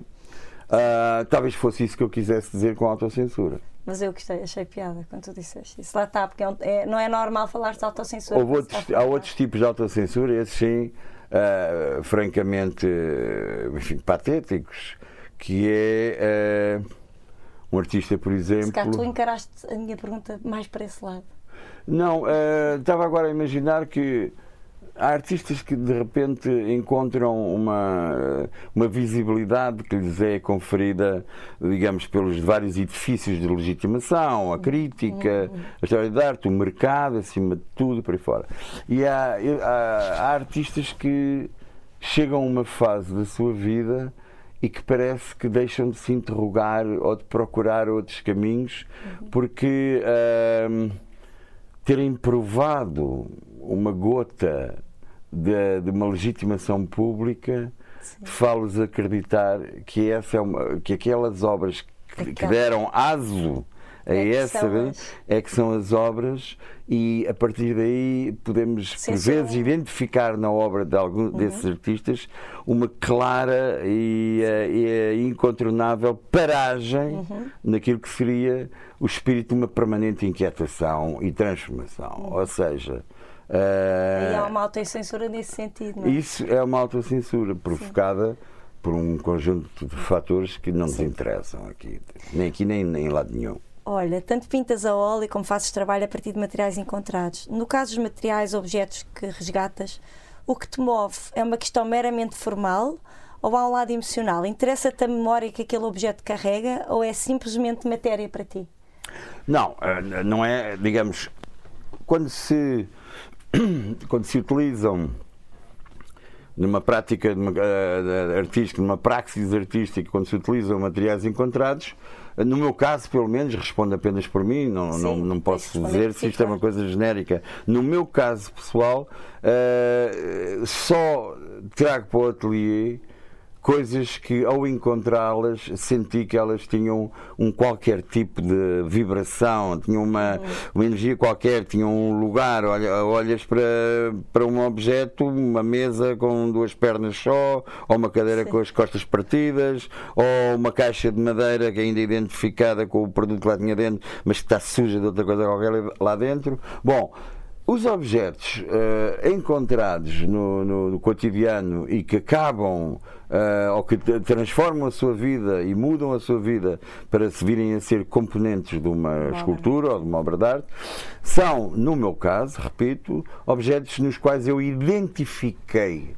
[0.69, 3.61] Uh, talvez fosse isso que eu quisesse dizer com autocensura.
[3.87, 5.97] Mas eu gostei, achei piada quando tu disseste isso.
[5.97, 8.45] Lá está, porque é, é, não é normal falar de autocensura.
[8.45, 10.93] Outros, há outros tipos de autocensura, esses sim,
[11.31, 12.87] uh, francamente,
[13.75, 14.97] enfim, patéticos,
[15.37, 16.87] que é uh,
[17.73, 18.73] um artista, por exemplo.
[18.73, 21.25] Se tu encaraste a minha pergunta mais para esse lado.
[21.87, 22.25] Não,
[22.79, 24.31] estava agora a imaginar que
[24.99, 31.25] há artistas que de repente encontram uma, uma visibilidade que lhes é conferida,
[31.61, 37.57] digamos, pelos vários edifícios de legitimação, a crítica, a história de arte, o mercado, acima
[37.57, 38.47] de tudo, por aí fora.
[38.89, 41.49] E há, há, há artistas que
[42.01, 44.13] chegam a uma fase da sua vida
[44.61, 48.87] e que parece que deixam de se interrogar ou de procurar outros caminhos
[49.31, 50.91] porque uh,
[51.85, 53.31] terem provado
[53.61, 54.83] uma gota
[55.33, 57.73] de, de uma legitimação pública
[58.25, 63.65] falo-os acreditar que, essa é uma, que aquelas obras que, que deram aso
[64.09, 65.15] a é essa as...
[65.29, 66.57] é que são as obras
[66.89, 71.33] e a partir daí podemos sim, por vezes identificar na obra de algum uhum.
[71.33, 72.29] desses artistas
[72.67, 77.51] uma clara e, eh, e eh, incontornável paragem uhum.
[77.63, 82.15] naquilo que seria o espírito de uma permanente inquietação e transformação.
[82.19, 82.39] Uhum.
[82.39, 83.05] Ou seja,
[83.49, 86.11] Uh, e há uma autocensura nesse sentido, não é?
[86.11, 88.37] Isso é uma autocensura provocada Sim.
[88.83, 91.05] por um conjunto de fatores que não Sim.
[91.05, 92.01] nos interessam aqui,
[92.33, 93.59] nem aqui nem, nem em lado nenhum.
[93.87, 97.47] Olha, tanto pintas a óleo como fazes trabalho a partir de materiais encontrados.
[97.47, 99.99] No caso dos materiais, objetos que resgatas,
[100.47, 102.99] o que te move é uma questão meramente formal
[103.41, 104.45] ou há um lado emocional?
[104.45, 108.69] Interessa-te a memória que aquele objeto carrega ou é simplesmente matéria para ti?
[109.47, 111.31] Não, eh, não é, digamos,
[112.05, 112.87] quando se
[114.09, 115.11] quando se utilizam
[116.57, 121.95] numa prática uh, artística, numa praxis artística, quando se utilizam materiais encontrados,
[122.37, 126.13] no meu caso, pelo menos, respondo apenas por mim, não, Sim, não, não posso dizer
[126.13, 127.43] se isto é uma coisa genérica.
[127.67, 129.09] No meu caso pessoal,
[129.43, 131.37] uh, só
[131.75, 133.01] trago para o ateliê
[133.61, 140.41] coisas que ao encontrá-las senti que elas tinham um qualquer tipo de vibração, tinham uma,
[140.75, 143.61] uma energia qualquer, tinham um lugar, olha, olhas para,
[144.33, 148.51] para um objeto, uma mesa com duas pernas só, ou uma cadeira Sim.
[148.51, 153.09] com as costas partidas, ou uma caixa de madeira que é ainda identificada com o
[153.09, 156.59] produto que lá tinha dentro, mas que está suja de outra coisa qualquer lá dentro.
[156.83, 157.13] Bom,
[157.69, 164.89] os objetos uh, encontrados no, no, no, cotidiano e que acabam uh, ou que transformam
[164.89, 168.89] a sua vida e mudam a sua vida para se virem a ser componentes de
[168.89, 170.67] uma escultura ou de uma obra de arte,
[171.23, 176.17] são, no meu caso, repito, objetos nos quais eu identifiquei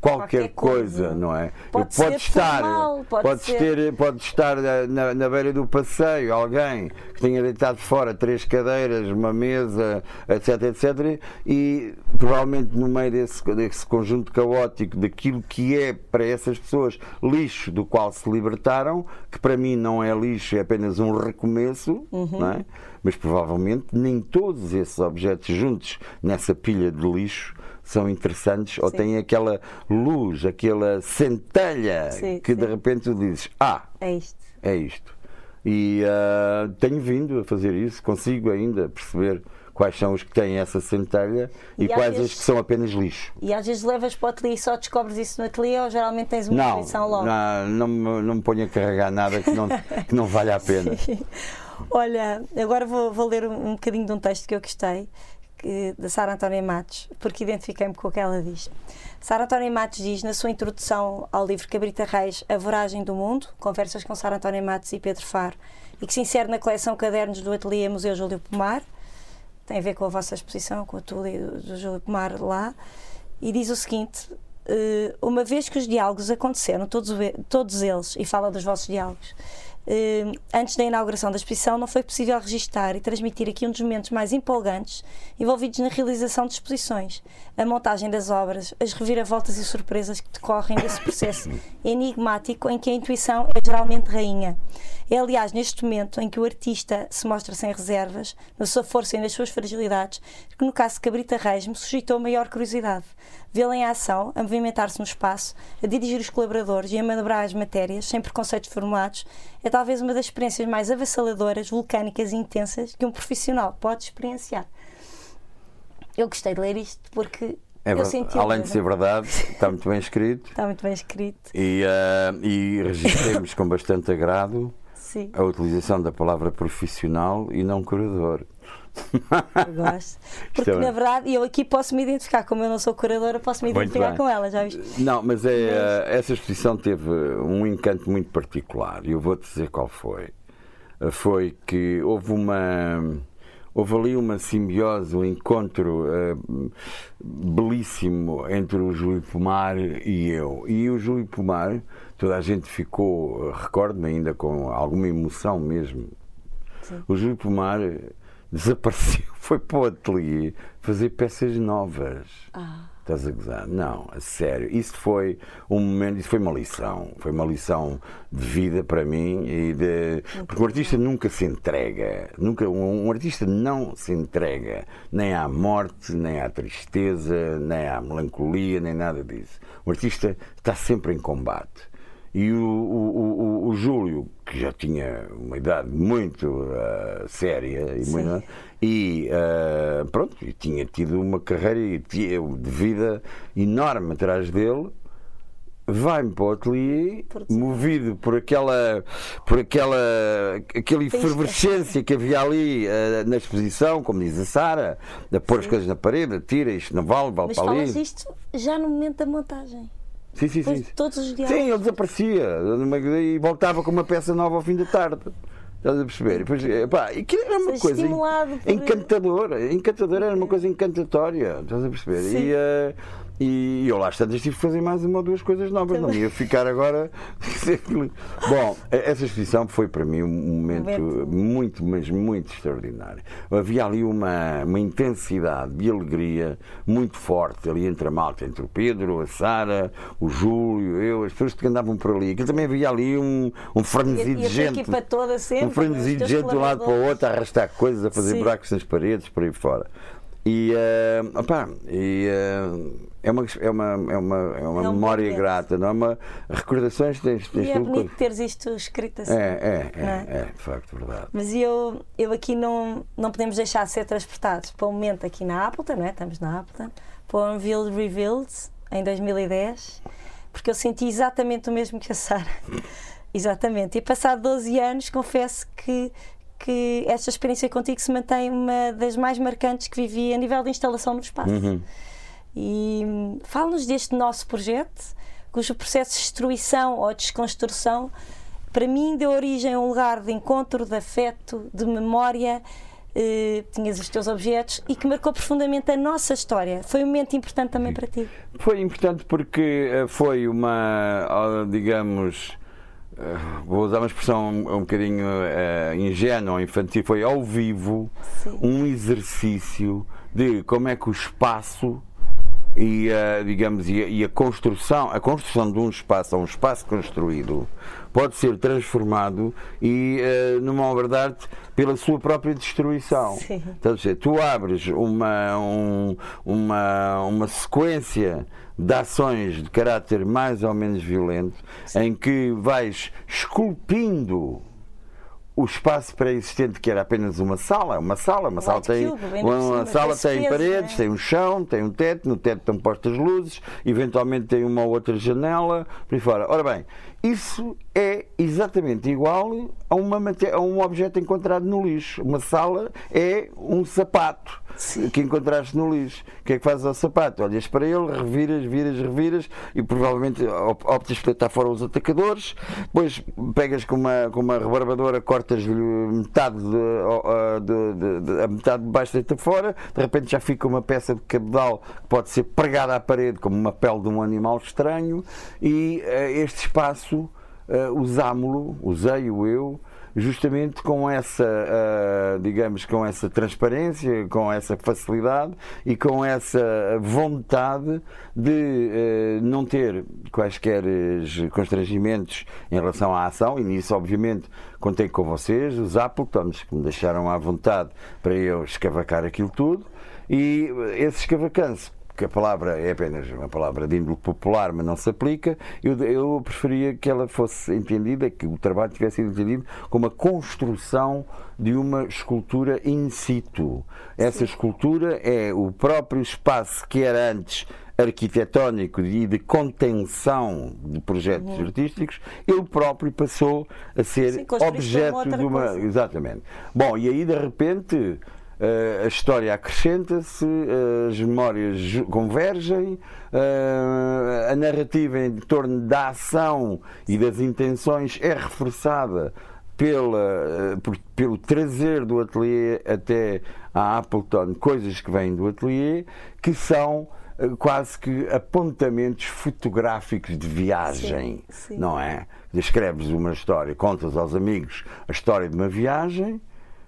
[0.00, 1.52] qualquer, coisa, coisa, não é?
[1.72, 3.58] Pode, pode estar, formal, pode, pode ser...
[3.58, 4.56] ter, pode estar
[4.88, 10.62] na, na, beira do passeio alguém que tenha deitado fora três cadeiras, uma mesa, etc,
[10.62, 16.98] etc, e provavelmente no meio desse, desse conjunto caótico daquilo que é para essas pessoas
[17.22, 22.06] lixo do qual se libertaram, que para mim não é lixo, é apenas um recomeço,
[22.12, 22.38] uhum.
[22.38, 22.64] não é?
[23.06, 27.54] mas provavelmente nem todos esses objetos juntos nessa pilha de lixo
[27.86, 28.80] são interessantes Sim.
[28.82, 34.38] ou têm aquela luz, aquela centelha Sim, que de repente tu dizes: Ah, é isto.
[34.62, 35.16] É isto.
[35.64, 39.42] E uh, tenho vindo a fazer isso, consigo ainda perceber
[39.76, 42.90] quais são os que têm essa centelha e, e quais vezes, os que são apenas
[42.90, 43.32] lixo.
[43.42, 46.28] E às vezes levas para o ateliê e só descobres isso no ateliê ou geralmente
[46.28, 47.26] tens uma exposição logo?
[47.26, 49.68] Não, não, me, não me ponho a carregar nada que não,
[50.08, 50.92] que não valha a pena.
[51.90, 55.08] Olha, agora vou, vou ler um, um bocadinho de um texto que eu gostei,
[55.98, 58.70] da Sara Antónia Matos, porque identifiquei-me com o que ela diz.
[59.20, 63.48] Sara Antónia Matos diz na sua introdução ao livro Cabrita Reis, A Voragem do Mundo,
[63.58, 65.56] conversas com Sara Antónia Matos e Pedro Faro,
[66.00, 68.82] e que se insere na coleção Cadernos do Ateliê Museu Júlio Pomar,
[69.66, 72.74] tem a ver com a vossa exposição, com a ateliê do Júlio Pomar lá,
[73.40, 74.30] e diz o seguinte:
[74.66, 77.10] eh, uma vez que os diálogos aconteceram, todos,
[77.48, 79.34] todos eles, e fala dos vossos diálogos,
[80.52, 84.10] antes da inauguração da exposição, não foi possível registar e transmitir aqui um dos momentos
[84.10, 85.04] mais empolgantes
[85.38, 87.22] envolvidos na realização de exposições,
[87.56, 91.48] a montagem das obras, as reviravoltas e surpresas que decorrem desse processo
[91.84, 94.58] enigmático em que a intuição é geralmente rainha.
[95.08, 99.16] É, aliás, neste momento em que o artista se mostra sem reservas, na sua força
[99.16, 100.20] e nas suas fragilidades,
[100.58, 103.04] que no caso de Cabrita Reis me suscitou maior curiosidade.
[103.56, 107.54] Vê-la em ação, a movimentar-se no espaço, a dirigir os colaboradores e a manobrar as
[107.54, 109.24] matérias, sem preconceitos formulados,
[109.64, 114.66] é talvez uma das experiências mais avassaladoras, vulcânicas e intensas que um profissional pode experienciar.
[116.18, 119.88] Eu gostei de ler isto porque é eu senti Além de ser verdade, está muito
[119.88, 120.50] bem escrito.
[120.52, 121.50] Está muito bem escrito.
[121.54, 125.30] E, uh, e registremos com bastante agrado Sim.
[125.32, 128.44] a utilização da palavra profissional e não curador.
[129.66, 130.18] Eu gosto.
[130.54, 133.64] Porque, é na verdade, eu aqui posso me identificar, como eu não sou curadora, posso
[133.64, 135.00] me identificar com ela, já viste?
[135.00, 136.08] Não, mas, é, mas...
[136.08, 140.28] Eh, essa exposição teve um encanto muito particular e eu vou-te dizer qual foi.
[141.00, 143.20] Eh, foi que houve uma.
[143.74, 146.72] Houve ali uma simbiose, um encontro uh,
[147.22, 150.64] belíssimo entre o Júlio Pomar e eu.
[150.66, 151.82] E o Júlio Pomar,
[152.16, 156.08] toda a gente ficou, recordo-me ainda com alguma emoção mesmo.
[156.80, 157.02] Sim.
[157.06, 157.80] O Júlio Pomar
[158.50, 162.26] desapareceu, foi para o ateliê fazer peças novas.
[162.52, 162.90] Ah.
[163.06, 163.68] Estás a gozar?
[163.68, 164.68] Não, a sério.
[164.68, 165.38] Isso foi
[165.70, 167.12] um momento, isso foi uma lição.
[167.18, 168.00] Foi uma lição
[168.32, 169.46] de vida para mim.
[169.46, 172.30] E de, porque um artista nunca se entrega.
[172.36, 178.00] Nunca, um, um artista não se entrega nem à morte, nem à tristeza, nem à
[178.00, 179.60] melancolia, nem nada disso.
[179.84, 181.88] O artista está sempre em combate.
[182.36, 188.04] E o, o, o, o Júlio, que já tinha uma idade muito uh, séria e,
[188.10, 188.44] muito,
[188.82, 192.38] e uh, pronto, e tinha tido uma carreira de
[192.70, 193.22] vida
[193.56, 194.90] enorme atrás dele,
[195.86, 199.02] vai-me para o ateliê, movido por aquela,
[199.46, 199.96] por aquela,
[200.74, 204.98] aquela efervescência que havia ali uh, na exposição, como diz a Sara,
[205.30, 207.78] de pôr as coisas na parede, tira isto não vale, vale Mas para ali.
[207.78, 209.88] falas isto já no momento da montagem.
[210.36, 210.84] Sim, sim, sim.
[210.94, 211.48] todos os dias.
[211.48, 212.44] Sim, ele desaparecia
[213.20, 215.20] e voltava com uma peça nova ao fim da tarde.
[215.78, 216.34] Estás a perceber?
[216.34, 219.72] E Depois, epá, aquilo era uma coisa por- encantadora.
[219.72, 221.58] Encantadora, era uma coisa encantatória.
[221.62, 222.22] Estás a perceber?
[222.22, 222.38] Sim.
[222.38, 222.94] E, eh,
[223.38, 226.00] e eu lá tantas tive que fazer mais uma ou duas coisas novas.
[226.00, 227.10] Não ia ficar agora.
[228.48, 231.26] Bom, essa exposição foi para mim um momento Momento.
[231.26, 233.22] muito, mas muito extraordinário.
[233.50, 238.68] Havia ali uma, uma intensidade de alegria muito forte ali entre a malta, entre o
[238.68, 242.30] Pedro, a Sara, o Júlio, eu, as pessoas que andavam por ali.
[242.30, 244.80] Aquilo também havia ali um, um frenesi de gente.
[244.80, 245.66] equipa toda sempre.
[245.66, 248.32] Um frenesi de gente de um lado para o outro a arrastar coisas, a fazer
[248.32, 248.38] Sim.
[248.38, 249.86] buracos nas paredes, por aí fora.
[250.46, 254.92] E, eh, opá, e eh, é uma, é uma, é uma, é uma É um
[254.92, 255.90] memória grata, não é?
[255.90, 256.18] Uma,
[256.48, 258.14] recordações tens, tens E é bonito coisa.
[258.16, 259.34] teres isto escrito assim.
[259.34, 261.26] É, é, não é, é, de facto, verdade.
[261.32, 265.44] Mas eu, eu aqui não, não podemos deixar de ser transportados para o momento aqui
[265.44, 266.10] na Appleton, não é?
[266.10, 266.92] Estamos na Appleton,
[267.26, 268.52] para o Unveiled Revealed
[268.92, 270.00] em 2010,
[270.52, 272.46] porque eu senti exatamente o mesmo que a Sara.
[273.34, 273.98] exatamente.
[273.98, 276.12] E passado 12 anos, confesso que,
[276.58, 280.70] que esta experiência contigo se mantém uma das mais marcantes que vivi a nível de
[280.70, 281.52] instalação no espaço.
[281.52, 281.80] Uhum.
[282.54, 285.14] E hum, fala-nos deste nosso projeto,
[285.52, 288.10] cujo processo de destruição ou desconstrução,
[288.72, 292.62] para mim, deu origem a um lugar de encontro, de afeto, de memória.
[293.18, 296.82] eh, tinhas os teus objetos e que marcou profundamente a nossa história.
[296.82, 298.28] Foi um momento importante também para ti.
[298.58, 302.58] Foi importante porque eh, foi uma, digamos,
[303.66, 308.10] vou usar uma expressão um, um bocadinho eh, ingênua ou infantil, foi ao vivo
[308.42, 308.58] Sim.
[308.62, 312.02] um exercício de como é que o espaço
[312.76, 316.44] e a, digamos e a, e a construção a construção de um espaço ou um
[316.44, 317.66] espaço construído
[318.12, 323.62] pode ser transformado e eh, numa obra de arte pela sua própria destruição Sim.
[323.94, 328.46] Dizer, tu abres uma, um- uma, uma sequência
[328.78, 331.56] de ações de caráter mais ou menos violento
[331.94, 334.62] em que vais esculpindo
[335.56, 339.60] o espaço pré-existente que era apenas uma sala, uma sala, uma sala tem cube, uma
[339.60, 340.96] cima, sala tem peso, paredes, é?
[340.98, 345.16] tem um chão, tem um teto, no teto estão postas luzes, eventualmente tem uma outra
[345.16, 346.46] janela, por aí fora.
[346.50, 346.84] Ora bem,
[347.22, 350.18] isso é exatamente igual a, uma,
[350.52, 352.22] a um objeto encontrado no lixo.
[352.22, 354.62] Uma sala é um sapato
[355.12, 356.22] que encontraste no lixo.
[356.40, 357.42] O que é que fazes ao sapato?
[357.42, 362.54] Olhas para ele, reviras, viras, reviras e provavelmente op- optas por deitar fora os atacadores,
[362.82, 363.22] depois
[363.54, 369.12] pegas com uma, com uma rebarbadora, cortas-lhe metade, de, de- de- a metade de baixo
[369.12, 373.00] deita fora, de repente já fica uma peça de cabedal que pode ser pregada à
[373.00, 375.24] parede como uma pele de um animal estranho
[375.60, 377.28] e eh, este espaço
[377.68, 379.80] uh, usámo-lo, usei-o eu,
[380.16, 385.52] justamente com essa, uh, digamos, com essa transparência, com essa facilidade
[385.84, 388.00] e com essa vontade
[388.34, 390.82] de uh, não ter quaisquer
[391.50, 394.48] constrangimentos em relação à ação, e nisso, obviamente,
[394.80, 397.90] contei com vocês, os Appletons, que me deixaram à vontade
[398.22, 399.84] para eu escavacar aquilo tudo,
[400.28, 404.96] e esse escavacanço que a palavra é apenas uma palavra de índole popular, mas não
[404.96, 409.66] se aplica, eu, eu preferia que ela fosse entendida, que o trabalho tivesse sido entendido
[409.90, 411.24] como a construção
[411.58, 413.84] de uma escultura in situ.
[414.16, 417.66] Essa escultura é o próprio espaço que era antes
[417.98, 425.44] arquitetónico e de contenção de projetos artísticos, ele próprio passou a ser Sim, objeto de
[425.44, 425.68] uma.
[425.68, 425.80] coisa.
[425.80, 426.42] Exatamente.
[426.74, 428.18] Bom, e aí de repente
[428.60, 431.80] eh, a história acrescenta-se, eh, as memórias
[432.10, 432.98] convergem,
[433.32, 439.32] eh, a narrativa em torno da ação e das intenções é reforçada
[439.76, 440.18] pela,
[440.72, 443.42] eh, por- pelo trazer do ateliê até
[443.74, 446.04] à Appleton coisas que vêm do ateliê
[446.42, 447.08] que são
[447.58, 451.78] quase que apontamentos fotográficos de viagem, Sim, sim.
[451.78, 452.26] não é?
[452.50, 456.40] Descreves uma história, contas aos amigos a história de uma viagem,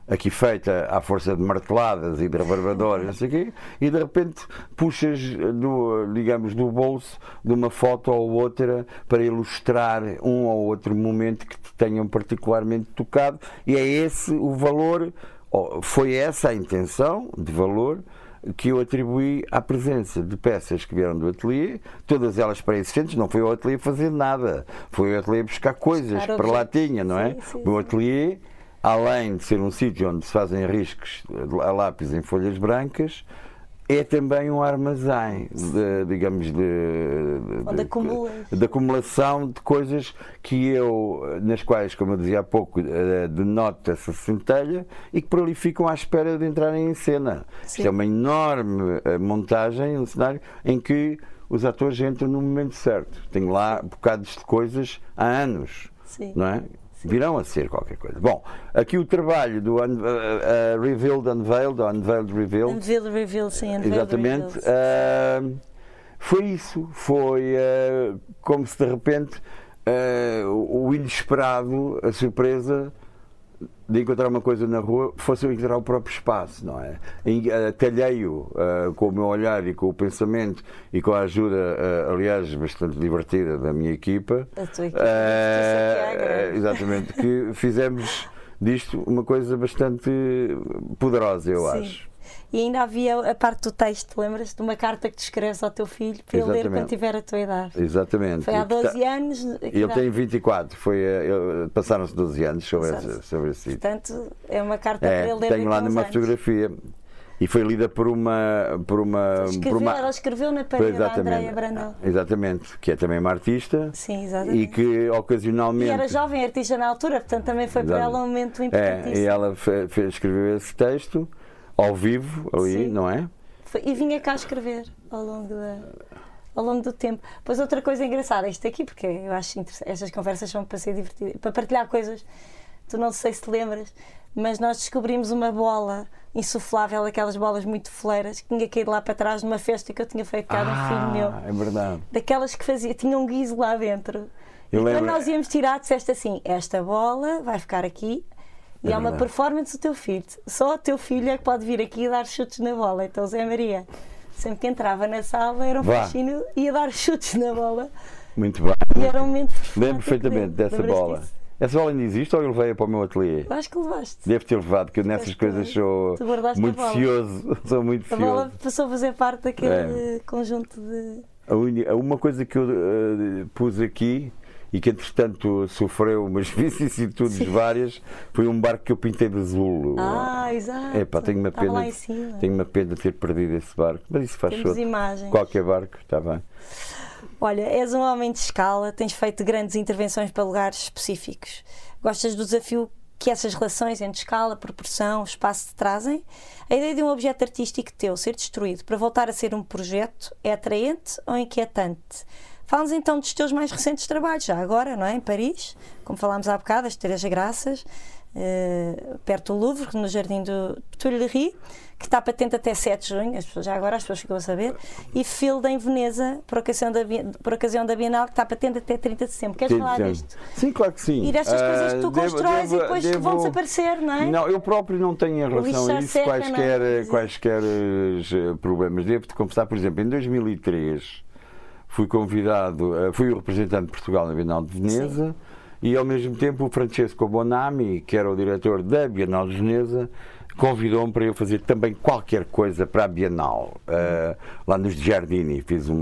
[0.08, 3.98] aqui feita à força de marteladas e de rebarbadoras, não sei o quê, e de
[3.98, 4.46] repente
[4.76, 5.20] puxas,
[5.54, 11.46] do, digamos, do bolso de uma foto ou outra para ilustrar um ou outro momento
[11.46, 15.12] que te tenham particularmente tocado, e é esse o valor,
[15.82, 18.00] foi essa a intenção de valor
[18.56, 23.28] que eu atribuí à presença de peças que vieram do ateliê, todas elas pré-existentes, não
[23.28, 27.18] foi o ateliê fazer nada, foi o ateliê buscar coisas Buscar para lá tinha, não
[27.18, 27.34] é?
[27.34, 28.38] Sim, sim, o ateliê,
[28.82, 31.22] além de ser um sítio onde se fazem riscos
[31.62, 33.24] a lápis em folhas brancas,
[33.88, 37.64] é também um armazém, de, digamos, de, de,
[38.58, 43.90] de acumulação de coisas que eu, nas quais, como eu dizia há pouco, eh, denoto
[43.90, 47.46] essa centelha e que por ali ficam à espera de entrarem em cena.
[47.62, 47.80] Sim.
[47.80, 51.18] Isto é uma enorme eh, montagem, um cenário em que
[51.48, 53.26] os atores entram no momento certo.
[53.30, 56.34] Tenho lá bocados de coisas há anos, Sim.
[56.36, 56.62] não é?
[57.04, 58.18] Virão a ser qualquer coisa.
[58.18, 58.42] Bom,
[58.74, 63.76] aqui o trabalho do un, uh, uh, Revealed Unveiled, ou Unveiled Revealed, Unveiled, reveal, sim,
[63.76, 64.54] unveiled, Exatamente.
[64.54, 64.64] revealed.
[64.66, 65.42] ah,
[66.18, 66.88] foi isso.
[66.92, 69.40] Foi ah, como se de repente
[70.46, 72.92] o inesperado, a surpresa
[73.88, 76.98] de encontrar uma coisa na rua fosse eu encontrar o próprio espaço, não é?
[77.24, 80.62] Ah, Talhei-o ah, com o meu olhar e com o pensamento
[80.92, 84.46] e com a ajuda, ah, aliás, bastante divertida da minha equipa.
[84.56, 85.02] A tua equipa,
[86.18, 86.58] grande.
[86.58, 88.28] exatamente, que fizemos
[88.60, 90.10] disto uma coisa bastante
[90.98, 91.78] poderosa, eu Sim.
[91.78, 92.07] acho.
[92.52, 94.54] E ainda havia a parte do texto, lembras?
[94.54, 96.80] De uma carta que tu escreves ao teu filho para ele ler Exatamente.
[96.82, 97.72] quando tiver a tua idade.
[97.82, 98.44] Exatamente.
[98.44, 99.38] Foi há E que tá- 12 anos.
[99.42, 100.00] que Ele idade?
[100.00, 101.28] tem 24, foi, eh,
[101.74, 103.08] passaram-se 12 anos sobre Exato.
[103.10, 103.70] esse, sobre esse.
[103.70, 106.12] Portanto, é uma carta É, para ele ler tenho lá numa anos.
[106.14, 106.70] fotografia
[107.40, 108.80] e foi lida por uma.
[108.86, 111.94] Por uma, Escreveu, por uma Ela escreveu na parede da exatamente, Andréia Brandão.
[112.02, 114.66] exatamente, que é também uma artista Sim, e exatamente.
[114.68, 115.90] que ocasionalmente.
[115.90, 118.10] E era jovem artista na altura, portanto também foi para Exato.
[118.16, 119.16] ela um momento É, importantíssimo.
[119.24, 121.28] e ela fe- fe- escreveu esse texto
[121.78, 122.88] ao vivo ali, Sim.
[122.88, 123.28] não é?
[123.84, 125.78] E vinha cá escrever ao longo, da,
[126.56, 127.22] ao longo do tempo.
[127.44, 130.94] Pois outra coisa engraçada, isto aqui, porque eu acho interessante, estas conversas são para ser
[130.94, 132.24] divertidas, para partilhar coisas,
[132.88, 133.94] tu não sei se te lembras,
[134.34, 139.14] mas nós descobrimos uma bola insuflável, aquelas bolas muito foleiras, que tinha caído lá para
[139.14, 141.48] trás numa festa que eu tinha feito cá de um filho meu.
[141.48, 142.02] é verdade.
[142.10, 144.30] Daquelas que fazia, tinha um guiso lá dentro.
[144.72, 148.24] Eu e quando lembro- nós íamos tirar, disseste assim: esta bola vai ficar aqui.
[148.82, 149.18] E É é, uma verdade.
[149.22, 150.24] performance do teu filho.
[150.46, 153.04] Só o teu filho é que pode vir aqui e dar chutes na bola.
[153.04, 153.86] Então, Zé Maria,
[154.32, 156.02] sempre que entrava na sala, era um Vá.
[156.02, 157.90] fascínio, ia dar chutes na bola.
[158.36, 158.72] Muito bem.
[158.96, 159.52] E era um momento.
[159.76, 161.18] Lembro perfeitamente dessa bola.
[161.18, 161.32] disso?
[161.60, 163.44] Essa bola ainda existe ou eu levei-a para o meu ateliê?
[163.50, 164.28] Acho que levaste.
[164.28, 166.16] Deve ter levado, que eu nessas coisas sou
[166.56, 167.56] muito cioso.
[167.66, 170.20] Sou muito A bola passou a fazer parte daquele É.
[170.24, 171.22] conjunto de.
[171.48, 174.32] A uni- Uma coisa que eu eh, pus aqui
[174.72, 178.02] e que entretanto sofreu umas vicissitudes várias
[178.32, 179.96] foi um barco que eu pintei de azul.
[179.98, 180.96] Ah, exato.
[180.96, 181.92] É pá, tenho uma Estava pena.
[181.92, 182.38] cima.
[182.38, 184.04] Tenho uma pena de ter perdido esse barco.
[184.08, 184.82] Mas isso faz Temos outro.
[184.82, 185.30] imagens.
[185.30, 186.42] Qualquer barco, está bem.
[187.40, 191.64] Olha, és um homem de escala, tens feito grandes intervenções para lugares específicos.
[192.02, 196.24] Gostas do desafio que essas relações entre escala, proporção, espaço te trazem?
[196.70, 200.34] A ideia de um objeto artístico teu ser destruído para voltar a ser um projeto
[200.44, 202.24] é atraente ou inquietante?
[202.68, 205.14] Fala-nos então dos teus mais recentes trabalhos, já agora, não é?
[205.14, 207.82] Em Paris, como falámos há bocado, as Três Graças,
[208.36, 211.54] eh, perto do Louvre, no Jardim do Tuileries,
[211.98, 214.40] que está patente até 7 de junho, as pessoas, já agora as pessoas ficam a
[214.40, 214.76] saber,
[215.14, 217.00] e Field em Veneza, por ocasião da,
[217.42, 219.58] por ocasião da Bienal, que está patente até 30 de setembro.
[219.58, 220.36] Queres falar disto?
[220.54, 221.24] Sim, claro que sim.
[221.26, 224.12] E destas coisas que tu Ah, devo- constróis devo- e depois devo- vão desaparecer, não
[224.12, 224.26] é?
[224.26, 227.04] Não, eu próprio não tenho em relação a isso serra, quaisquer, é?
[227.06, 229.06] quaisquer eh, problemas.
[229.06, 231.24] Devo-te confessar, por exemplo, em 2003
[231.88, 235.34] fui convidado, eh, fui o representante de Portugal na Bienal de Veneza
[235.82, 240.08] e ao mesmo tempo o Francesco Bonami, que era o diretor da Bienal de Veneza,
[240.56, 243.76] convidou-me para eu fazer também qualquer coisa para a Bienal.
[243.86, 244.36] Eh,
[244.66, 245.94] lá nos Giardini fiz um-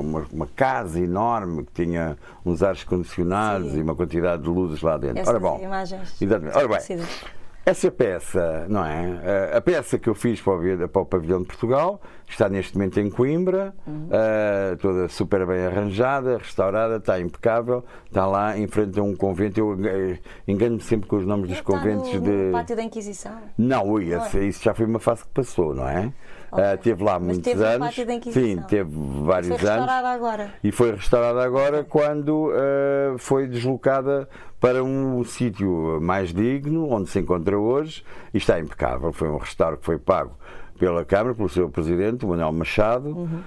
[0.00, 2.16] uma, uma casa enorme que tinha
[2.46, 3.78] uns ares condicionados Sim.
[3.78, 5.18] e uma quantidade de luzes lá dentro.
[5.18, 6.22] Essas Ora bom, imagens.
[6.22, 6.56] Exatamente.
[6.56, 7.39] Ora bem.
[7.64, 9.56] Essa peça, não é?
[9.56, 10.54] A peça que eu fiz para
[11.00, 13.74] o, Pavilhão de Portugal está neste momento em Coimbra,
[14.10, 19.60] eh, toda super bem arranjada, restaurada, está impecável, está lá em frente a um convento.
[19.60, 22.30] Eu eh, engano-me sempre com os nomes dos Está conventos no, de.
[22.30, 23.32] no pátio da Inquisição.
[23.58, 24.08] Não, ui,
[24.48, 26.12] isso já foi uma fase que passou, não é?
[26.52, 26.64] Ok.
[26.64, 27.94] Eh, teve lá Mas muitos teve no anos.
[28.32, 29.62] Sim, teve Foi vários anos.
[29.62, 30.54] restaurada agora.
[30.62, 34.28] E foi restaurada agora quando eh, foi deslocada
[34.58, 39.12] para um sítio mais digno, onde se encontra hoje, e está impecável.
[39.12, 40.36] Foi um restauro que foi pago
[40.80, 43.42] pela Câmara, pelo seu Presidente, Manuel Machado, Uhum.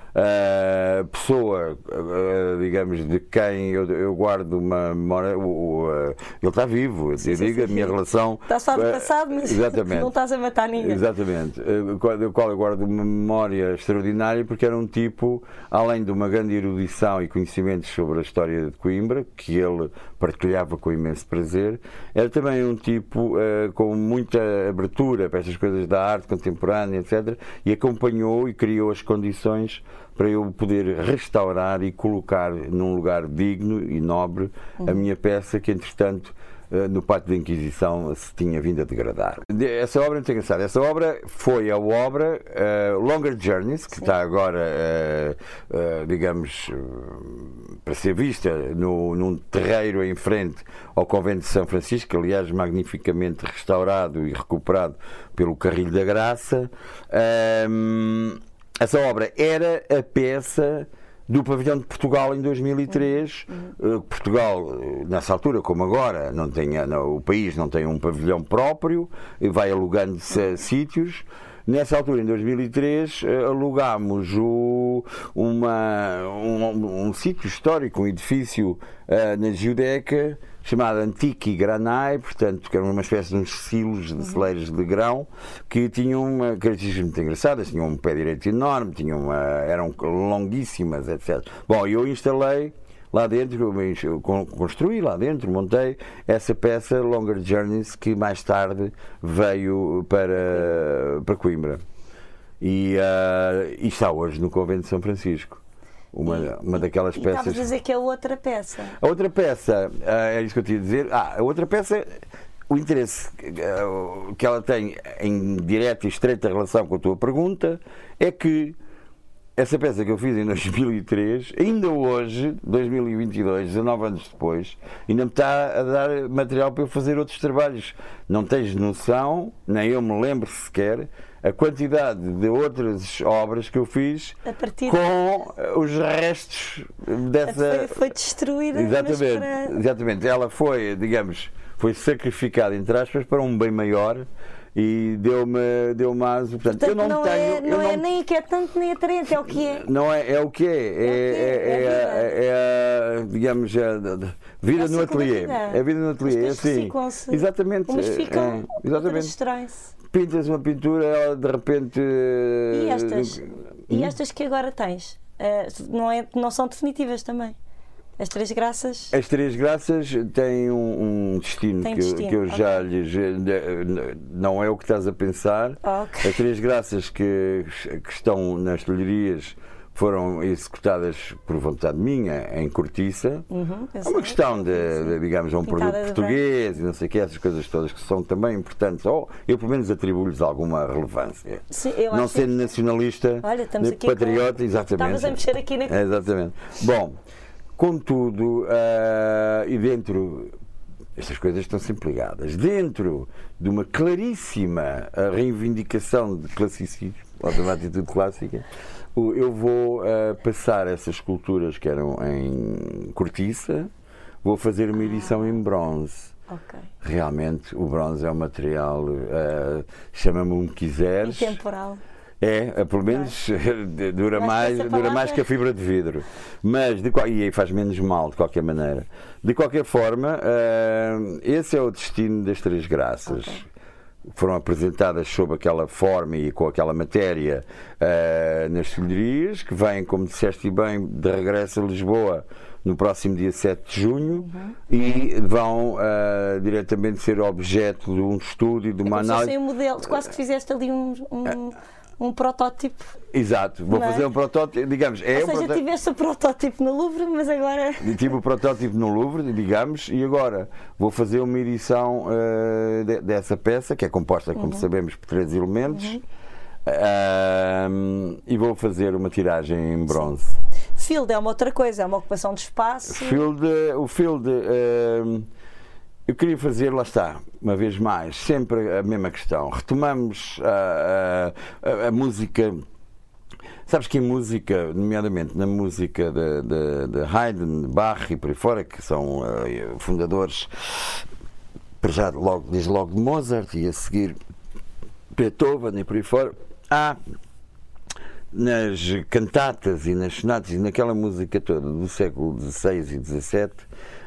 [1.12, 5.30] pessoa, eh, digamos, de quem eu, eu guardo uma memória.
[5.34, 7.92] eh, ele está vivo, eu sim, digo, a sim, minha sim.
[7.92, 8.40] relação.
[8.48, 10.00] A falar do eh, passado, mas exatamente.
[10.02, 10.92] não estás a matar ninguém.
[10.92, 16.30] Exatamente, do qual eu guardo uma memória extraordinária, porque era um tipo, além de uma
[16.30, 19.90] grande erudição e conhecimentos sobre a história de Coimbra, que ele
[20.24, 21.82] partilhava com imenso prazer,
[22.16, 27.38] era também um tipo eh, com muita abertura para estas coisas da arte contemporânea, etc.,
[27.66, 29.84] e acompanhou e criou as condições
[30.16, 34.50] para eu poder restaurar e colocar num lugar digno e nobre
[34.88, 36.53] a minha peça, que entretanto uh,
[36.90, 39.40] no Pacto da Inquisição se tinha vindo a degradar.
[39.80, 40.64] Essa obra é muito engraçada.
[40.64, 42.42] Essa obra foi a obra
[42.96, 44.02] uh, Longer Journeys, que Sim.
[44.02, 45.38] está agora,
[46.08, 46.72] digamos,
[47.84, 50.64] para ser vista no, num terreiro em frente
[50.96, 54.96] ao Convento de São Francisco, aliás, magnificamente restaurado e recuperado
[55.36, 56.70] pelo Carrilho da Graça.
[57.70, 58.38] Um,
[58.80, 60.88] essa obra era a peça
[61.28, 63.46] do pavilhão de Portugal em 2003.
[63.80, 64.02] Uhum.
[64.02, 68.42] Portugal, eh, nessa altura, como agora, não tem, não, o país não tem um pavilhão
[68.42, 69.10] próprio,
[69.40, 70.58] vai alugando uhum.
[70.58, 71.24] sítios.
[71.66, 75.04] Nessa altura, em 2003, eh, alugámos o,
[75.34, 78.72] uma, um, um, sítio histórico, um edifício
[79.08, 84.26] uh, na Judeca, chamado Antique Granai, portanto, que era uma espécie de uns silos de
[84.26, 85.28] celeiros de grão,
[85.70, 91.08] que tinham uma características muito engraçadas, tinham um pé direito enorme, tinham uma, eram longuíssimas,
[91.10, 91.46] etc.
[91.68, 92.74] Bom, eu instalei
[93.12, 93.72] lá dentro,
[94.58, 95.98] construí lá dentro, montei
[96.28, 98.92] essa peça Longer Journeys que mais tarde
[99.22, 101.78] veio para, para Coimbra.
[102.62, 105.63] E, uh, e está hoje no Convento de São Francisco.
[106.14, 107.40] Uma, e, uma daquelas peças.
[107.40, 108.84] Estavas a dizer que é outra peça.
[109.02, 111.08] A outra peça, uh, é isso que eu tinha a dizer.
[111.12, 112.06] Ah, a outra peça,
[112.70, 117.80] o interesse uh, que ela tem em direta e estreita relação com a tua pergunta
[118.20, 118.76] é que
[119.56, 125.32] essa peça que eu fiz em 2003, ainda hoje, 2022, 19 anos depois, ainda me
[125.32, 127.94] está a dar material para eu fazer outros trabalhos.
[128.28, 131.08] Não tens noção, nem eu me lembro sequer,
[131.44, 134.34] a quantidade de outras obras que eu fiz
[134.90, 136.86] com os restos
[137.30, 137.80] dessa.
[137.80, 138.82] Foi, foi destruída.
[138.82, 139.72] Exatamente, para...
[139.78, 140.28] exatamente.
[140.28, 144.26] Ela foi, digamos, foi sacrificada, entre aspas, para um bem maior
[144.76, 148.24] e deu-me deu mais portanto, portanto, eu não, não tenho é, não, não é nem
[148.24, 149.84] que é tanto nem atraente é o que é.
[149.88, 150.72] Não é é o que é.
[150.72, 155.44] É, é, é, é, é a, digamos a, vida no ateliê.
[155.44, 156.90] é a vida no ateliê assim.
[157.32, 159.28] exatamente umas ficam exatamente.
[160.12, 163.38] pintas uma pintura ela de repente e estas?
[163.38, 163.44] hum?
[163.90, 165.20] e estas que agora tens?
[165.90, 167.56] Não é não são definitivas também
[168.18, 169.10] as Três Graças?
[169.14, 172.30] As Três Graças têm um, um destino, Tem que, destino.
[172.30, 172.58] que, eu okay.
[172.58, 173.14] já lhes.
[174.32, 175.72] Não é o que estás a pensar.
[175.72, 176.30] Okay.
[176.30, 177.66] As Três Graças que,
[178.04, 179.56] que estão nas telherias
[179.94, 183.46] foram executadas por vontade minha em cortiça.
[183.50, 187.10] Uhum, é uma questão de, de digamos, um Pintada produto português e não sei o
[187.10, 189.06] que, essas coisas todas que são também importantes.
[189.06, 191.62] Ou eu, pelo menos, atribuo-lhes alguma relevância.
[191.70, 194.64] Sim, não sendo nacionalista, Olha, patriota, com...
[194.64, 195.16] exatamente.
[195.16, 196.54] Estavas a mexer aqui na Exatamente.
[196.82, 197.14] Bom.
[197.76, 200.52] Contudo, uh, e dentro,
[201.18, 203.28] estas coisas estão sempre ligadas, dentro
[203.60, 208.64] de uma claríssima ah, reivindicação de classicismo, ou de uma atitude clássica,
[209.16, 213.88] eu vou uh, passar essas esculturas que eram em cortiça,
[214.44, 216.34] vou fazer uma edição em bronze.
[216.50, 216.80] Okay.
[217.02, 221.38] Realmente, o bronze é um material, uh, chama-me um quiseres.
[221.38, 221.98] temporal.
[222.44, 223.48] É, é, pelo menos
[224.14, 226.24] dura mais, dura mais que a fibra de vidro.
[226.62, 229.06] Mas, de, e faz menos mal, de qualquer maneira.
[229.42, 233.48] De qualquer forma, uh, esse é o destino das Três Graças.
[233.48, 233.74] Okay.
[234.36, 237.64] Foram apresentadas sob aquela forma e com aquela matéria
[238.00, 242.46] uh, nas filherias, que vêm, como disseste bem, de regresso a Lisboa
[242.84, 244.76] no próximo dia 7 de junho uhum.
[244.90, 249.58] e vão uh, diretamente ser objeto de um estudo e de uma é análise.
[249.58, 251.72] um modelo, tu quase que fizeste ali um, um
[252.20, 253.04] um protótipo.
[253.34, 254.12] Exato, vou é?
[254.12, 255.22] fazer um protótipo, digamos.
[255.24, 257.94] É Ou seja, um tiveste o protótipo no Louvre, mas agora.
[258.18, 263.58] Tive o protótipo no Louvre, digamos, e agora vou fazer uma edição uh, de, dessa
[263.58, 264.74] peça, que é composta, como uhum.
[264.74, 266.22] sabemos, por três elementos, uhum.
[266.88, 270.46] uh, e vou fazer uma tiragem em bronze.
[270.96, 271.16] Sim.
[271.16, 273.14] Field é uma outra coisa, é uma ocupação de espaço.
[273.16, 273.66] Field,
[273.98, 274.48] o Field.
[274.48, 275.44] Uh,
[276.26, 279.70] eu queria fazer, lá está, uma vez mais, sempre a mesma questão.
[279.70, 282.74] Retomamos a, a, a música.
[283.86, 288.56] Sabes que em música, nomeadamente na música de, de, de Haydn, Bach e por aí
[288.56, 290.70] fora, que são uh, fundadores,
[292.08, 294.36] já logo, desde logo de Mozart e a seguir
[295.36, 296.54] Beethoven e por aí fora,
[296.90, 297.18] há
[298.52, 299.00] nas
[299.30, 303.70] cantatas e nas sonatas e naquela música toda do século XVI e XVII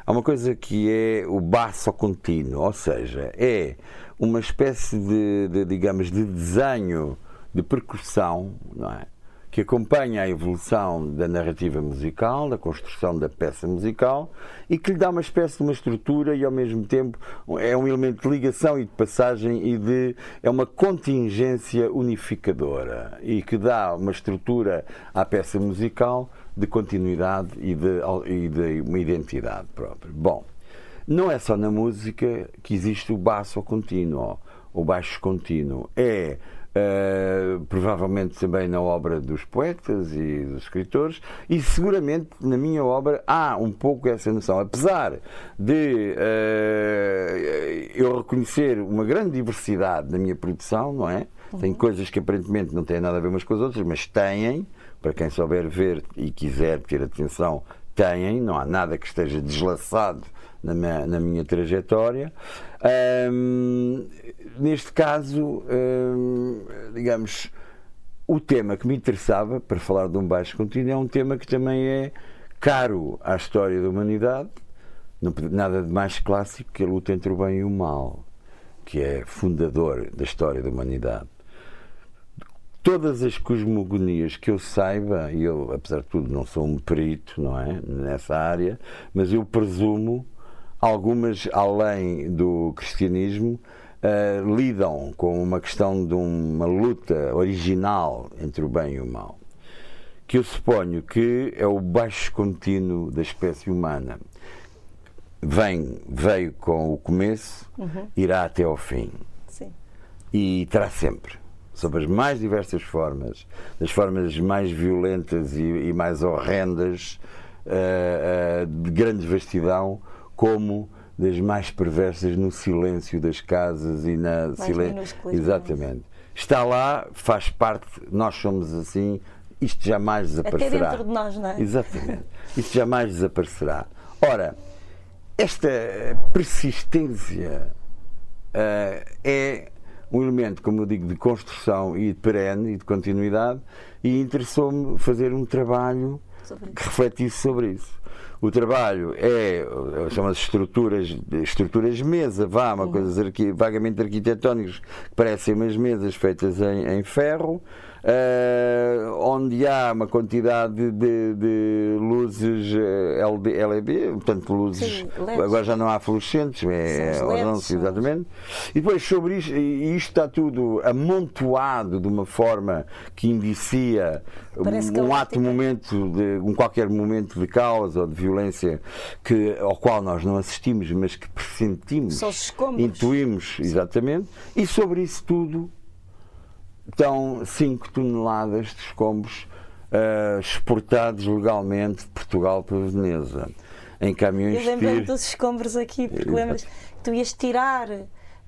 [0.06, 3.74] Há uma coisa que é o baço contínuo, ou seja, é
[4.16, 7.18] uma espécie de, de digamos, de desenho
[7.52, 9.08] de percussão, não é?
[9.50, 14.30] que acompanha a evolução da narrativa musical, da construção da peça musical
[14.68, 17.18] e que lhe dá uma espécie de uma estrutura e ao mesmo tempo
[17.58, 23.40] é um elemento de ligação e de passagem e de é uma contingência unificadora e
[23.40, 24.84] que dá uma estrutura
[25.14, 30.12] à peça musical de continuidade e de, e de uma identidade própria.
[30.14, 30.44] Bom,
[31.06, 34.38] não é só na música que existe o baixo contínuo,
[34.72, 35.90] o baixo contínuo.
[35.94, 36.38] É
[36.76, 43.24] Uh, provavelmente também na obra dos poetas e dos escritores, e seguramente na minha obra
[43.26, 44.60] há um pouco essa noção.
[44.60, 45.18] Apesar
[45.58, 51.26] de uh, eu reconhecer uma grande diversidade na minha produção, não é?
[51.50, 51.60] Uhum.
[51.60, 54.66] Tem coisas que aparentemente não têm nada a ver umas com as outras, mas têm,
[55.06, 57.62] para quem souber ver e quiser ter atenção,
[57.94, 60.26] têm, não há nada que esteja deslaçado
[60.60, 62.32] na minha, na minha trajetória.
[63.30, 64.08] Um,
[64.58, 67.52] neste caso, um, digamos,
[68.26, 71.46] o tema que me interessava para falar de um baixo contínuo é um tema que
[71.46, 72.12] também é
[72.58, 74.50] caro à história da humanidade,
[75.52, 78.24] nada de mais clássico que a luta entre o bem e o mal,
[78.84, 81.35] que é fundador da história da humanidade.
[82.86, 87.42] Todas as cosmogonias que eu saiba, e eu, apesar de tudo, não sou um perito,
[87.42, 88.78] não é, nessa área,
[89.12, 90.24] mas eu presumo
[90.80, 93.58] algumas além do cristianismo
[94.04, 99.36] uh, lidam com uma questão de uma luta original entre o bem e o mal,
[100.24, 104.20] que eu suponho que é o baixo contínuo da espécie humana.
[105.42, 108.06] Vem, veio com o começo, uhum.
[108.16, 109.10] irá até ao fim.
[109.48, 109.72] Sim.
[110.32, 111.44] E terá sempre
[111.76, 113.46] sob as mais diversas formas,
[113.78, 117.20] das formas mais violentas e, e mais horrendas,
[117.66, 120.00] uh, uh, de grande vastidão,
[120.34, 125.18] como das mais perversas no silêncio das casas e na silêncio.
[125.30, 126.02] Exatamente.
[126.34, 129.20] Está lá, faz parte, nós somos assim,
[129.60, 130.88] isto jamais desaparecerá.
[130.88, 131.60] Até dentro de nós, não é?
[131.60, 132.24] Exatamente.
[132.56, 133.86] Isto jamais desaparecerá.
[134.22, 134.56] Ora,
[135.36, 135.68] esta
[136.32, 137.70] persistência
[138.54, 139.72] uh, é
[140.10, 143.60] um elemento, como eu digo, de construção e de perene e de continuidade,
[144.02, 146.20] e interessou-me fazer um trabalho
[146.74, 147.96] que refletisse sobre isso.
[148.40, 149.66] O trabalho é,
[150.10, 152.92] chama-se estruturas, estruturas mesa, vá, uma uhum.
[152.92, 157.62] coisas vagamente arquitetónicas, que parecem umas mesas feitas em, em ferro,
[158.06, 165.08] uh, onde há uma quantidade de, de luzes eh, LD, LED, portanto luzes, Sim,
[165.42, 168.26] agora já não há fluorescentes, é LEDs, exatamente.
[168.70, 174.22] E depois sobre isto, isto está tudo amontoado de uma forma que indicia
[174.56, 178.80] um, um ato momento de um qualquer momento de causa ou de violência
[179.24, 182.20] que, ao qual nós não assistimos, mas que pressentimos,
[182.78, 185.70] intuímos exatamente, e sobre isso tudo
[186.88, 189.46] estão 5 toneladas de escombros
[189.92, 193.50] uh, exportados legalmente de Portugal para Veneza,
[194.00, 196.70] em caminhões Eu lembro-me dos escombros aqui, porque lembras que
[197.02, 197.88] tu ias tirar.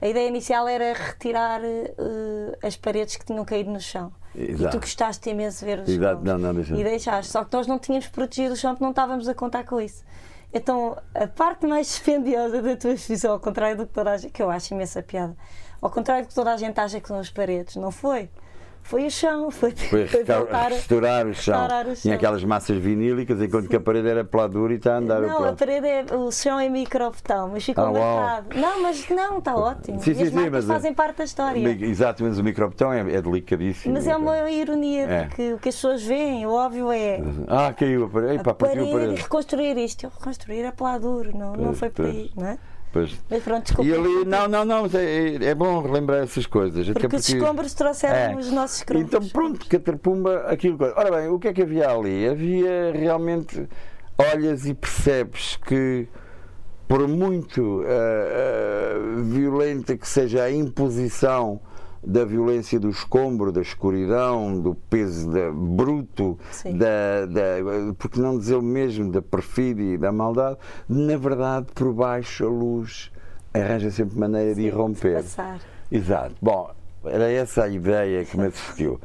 [0.01, 4.13] A ideia inicial era retirar uh, as paredes que tinham caído no chão.
[4.35, 4.77] Exato.
[4.77, 6.25] E tu gostaste imenso de ver os Exato.
[6.25, 6.77] Não, não, deixa.
[6.77, 7.33] E deixaste.
[7.33, 10.05] Só que nós não tínhamos protegido o chão, porque não estávamos a contar com isso.
[10.53, 14.33] Então, a parte mais dispendiosa da tua exposição, ao contrário do que toda a gente,
[14.33, 15.37] que eu acho imensa piada,
[15.81, 18.29] ao contrário do que toda a gente acha que são as paredes, não foi?
[18.89, 21.55] Foi o chão, foi, foi, foi voltar restaurar o chão.
[21.55, 22.03] Restaurar o chão.
[22.03, 23.69] Tinha aquelas massas vinílicas, enquanto Sim.
[23.69, 26.59] que a parede era peladura e está a andar Não, a parede é, o chão
[26.59, 28.59] é microbetão, mas ficou ah, marcado.
[28.59, 30.01] Não, mas não, está ótimo.
[30.01, 31.69] Sim, sim, e as sim, mas fazem parte da história.
[31.85, 33.93] Exato, mas o microbetão é, é delicadíssimo.
[33.93, 35.25] Mas é uma ironia, é.
[35.25, 37.21] porque o que as pessoas veem, o óbvio é.
[37.47, 38.37] Ah, caiu a parede.
[38.37, 39.21] Epa, a parede, parede.
[39.21, 40.09] reconstruir isto.
[40.09, 42.59] Reconstruir a peladura, não, não foi por aí, não é?
[42.93, 43.19] Pois.
[43.29, 43.91] Mas pronto, desculpa.
[43.91, 46.87] E ali, não, não, não, é, é bom relembrar essas coisas.
[46.87, 48.37] Porque, porque os escombros trouxeram é.
[48.37, 49.07] os nossos escombros.
[49.07, 50.79] Então, pronto, caterpumba, aquilo.
[50.97, 52.29] Ora bem, o que é que havia ali?
[52.29, 53.69] Havia realmente.
[54.35, 56.09] Olhas e percebes que,
[56.89, 61.61] por muito uh, uh, violenta que seja a imposição
[62.03, 68.57] da violência do escombro, da escuridão, do peso da, bruto, da, da, porque não dizer
[68.57, 73.11] o mesmo, da perfídia e da maldade, na verdade, por baixo a luz
[73.53, 75.17] arranja sempre maneira Sim, de irromper.
[75.17, 75.61] Passar.
[75.91, 76.35] Exato.
[76.41, 76.71] Bom,
[77.05, 79.01] era essa a ideia que me assistiu.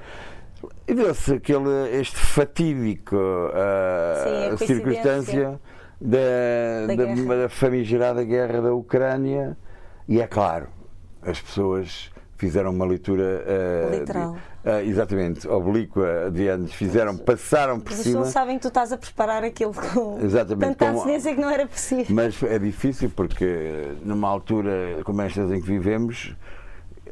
[0.87, 5.59] E deu-se aquele, este fatídico uh, Sim, circunstância
[5.99, 9.57] da, da, da, da famigerada guerra da Ucrânia,
[10.07, 10.67] e é claro,
[11.21, 12.12] as pessoas
[12.43, 14.33] fizeram uma leitura uh, literal.
[14.33, 18.19] De, uh, exatamente, oblíqua de anos, fizeram, passaram por mas cima.
[18.19, 21.65] Mas sabem que tu estás a preparar aquilo com exatamente, tanta antecedência que não era
[21.65, 22.05] possível.
[22.09, 26.35] Mas é difícil porque numa altura como estas em que vivemos,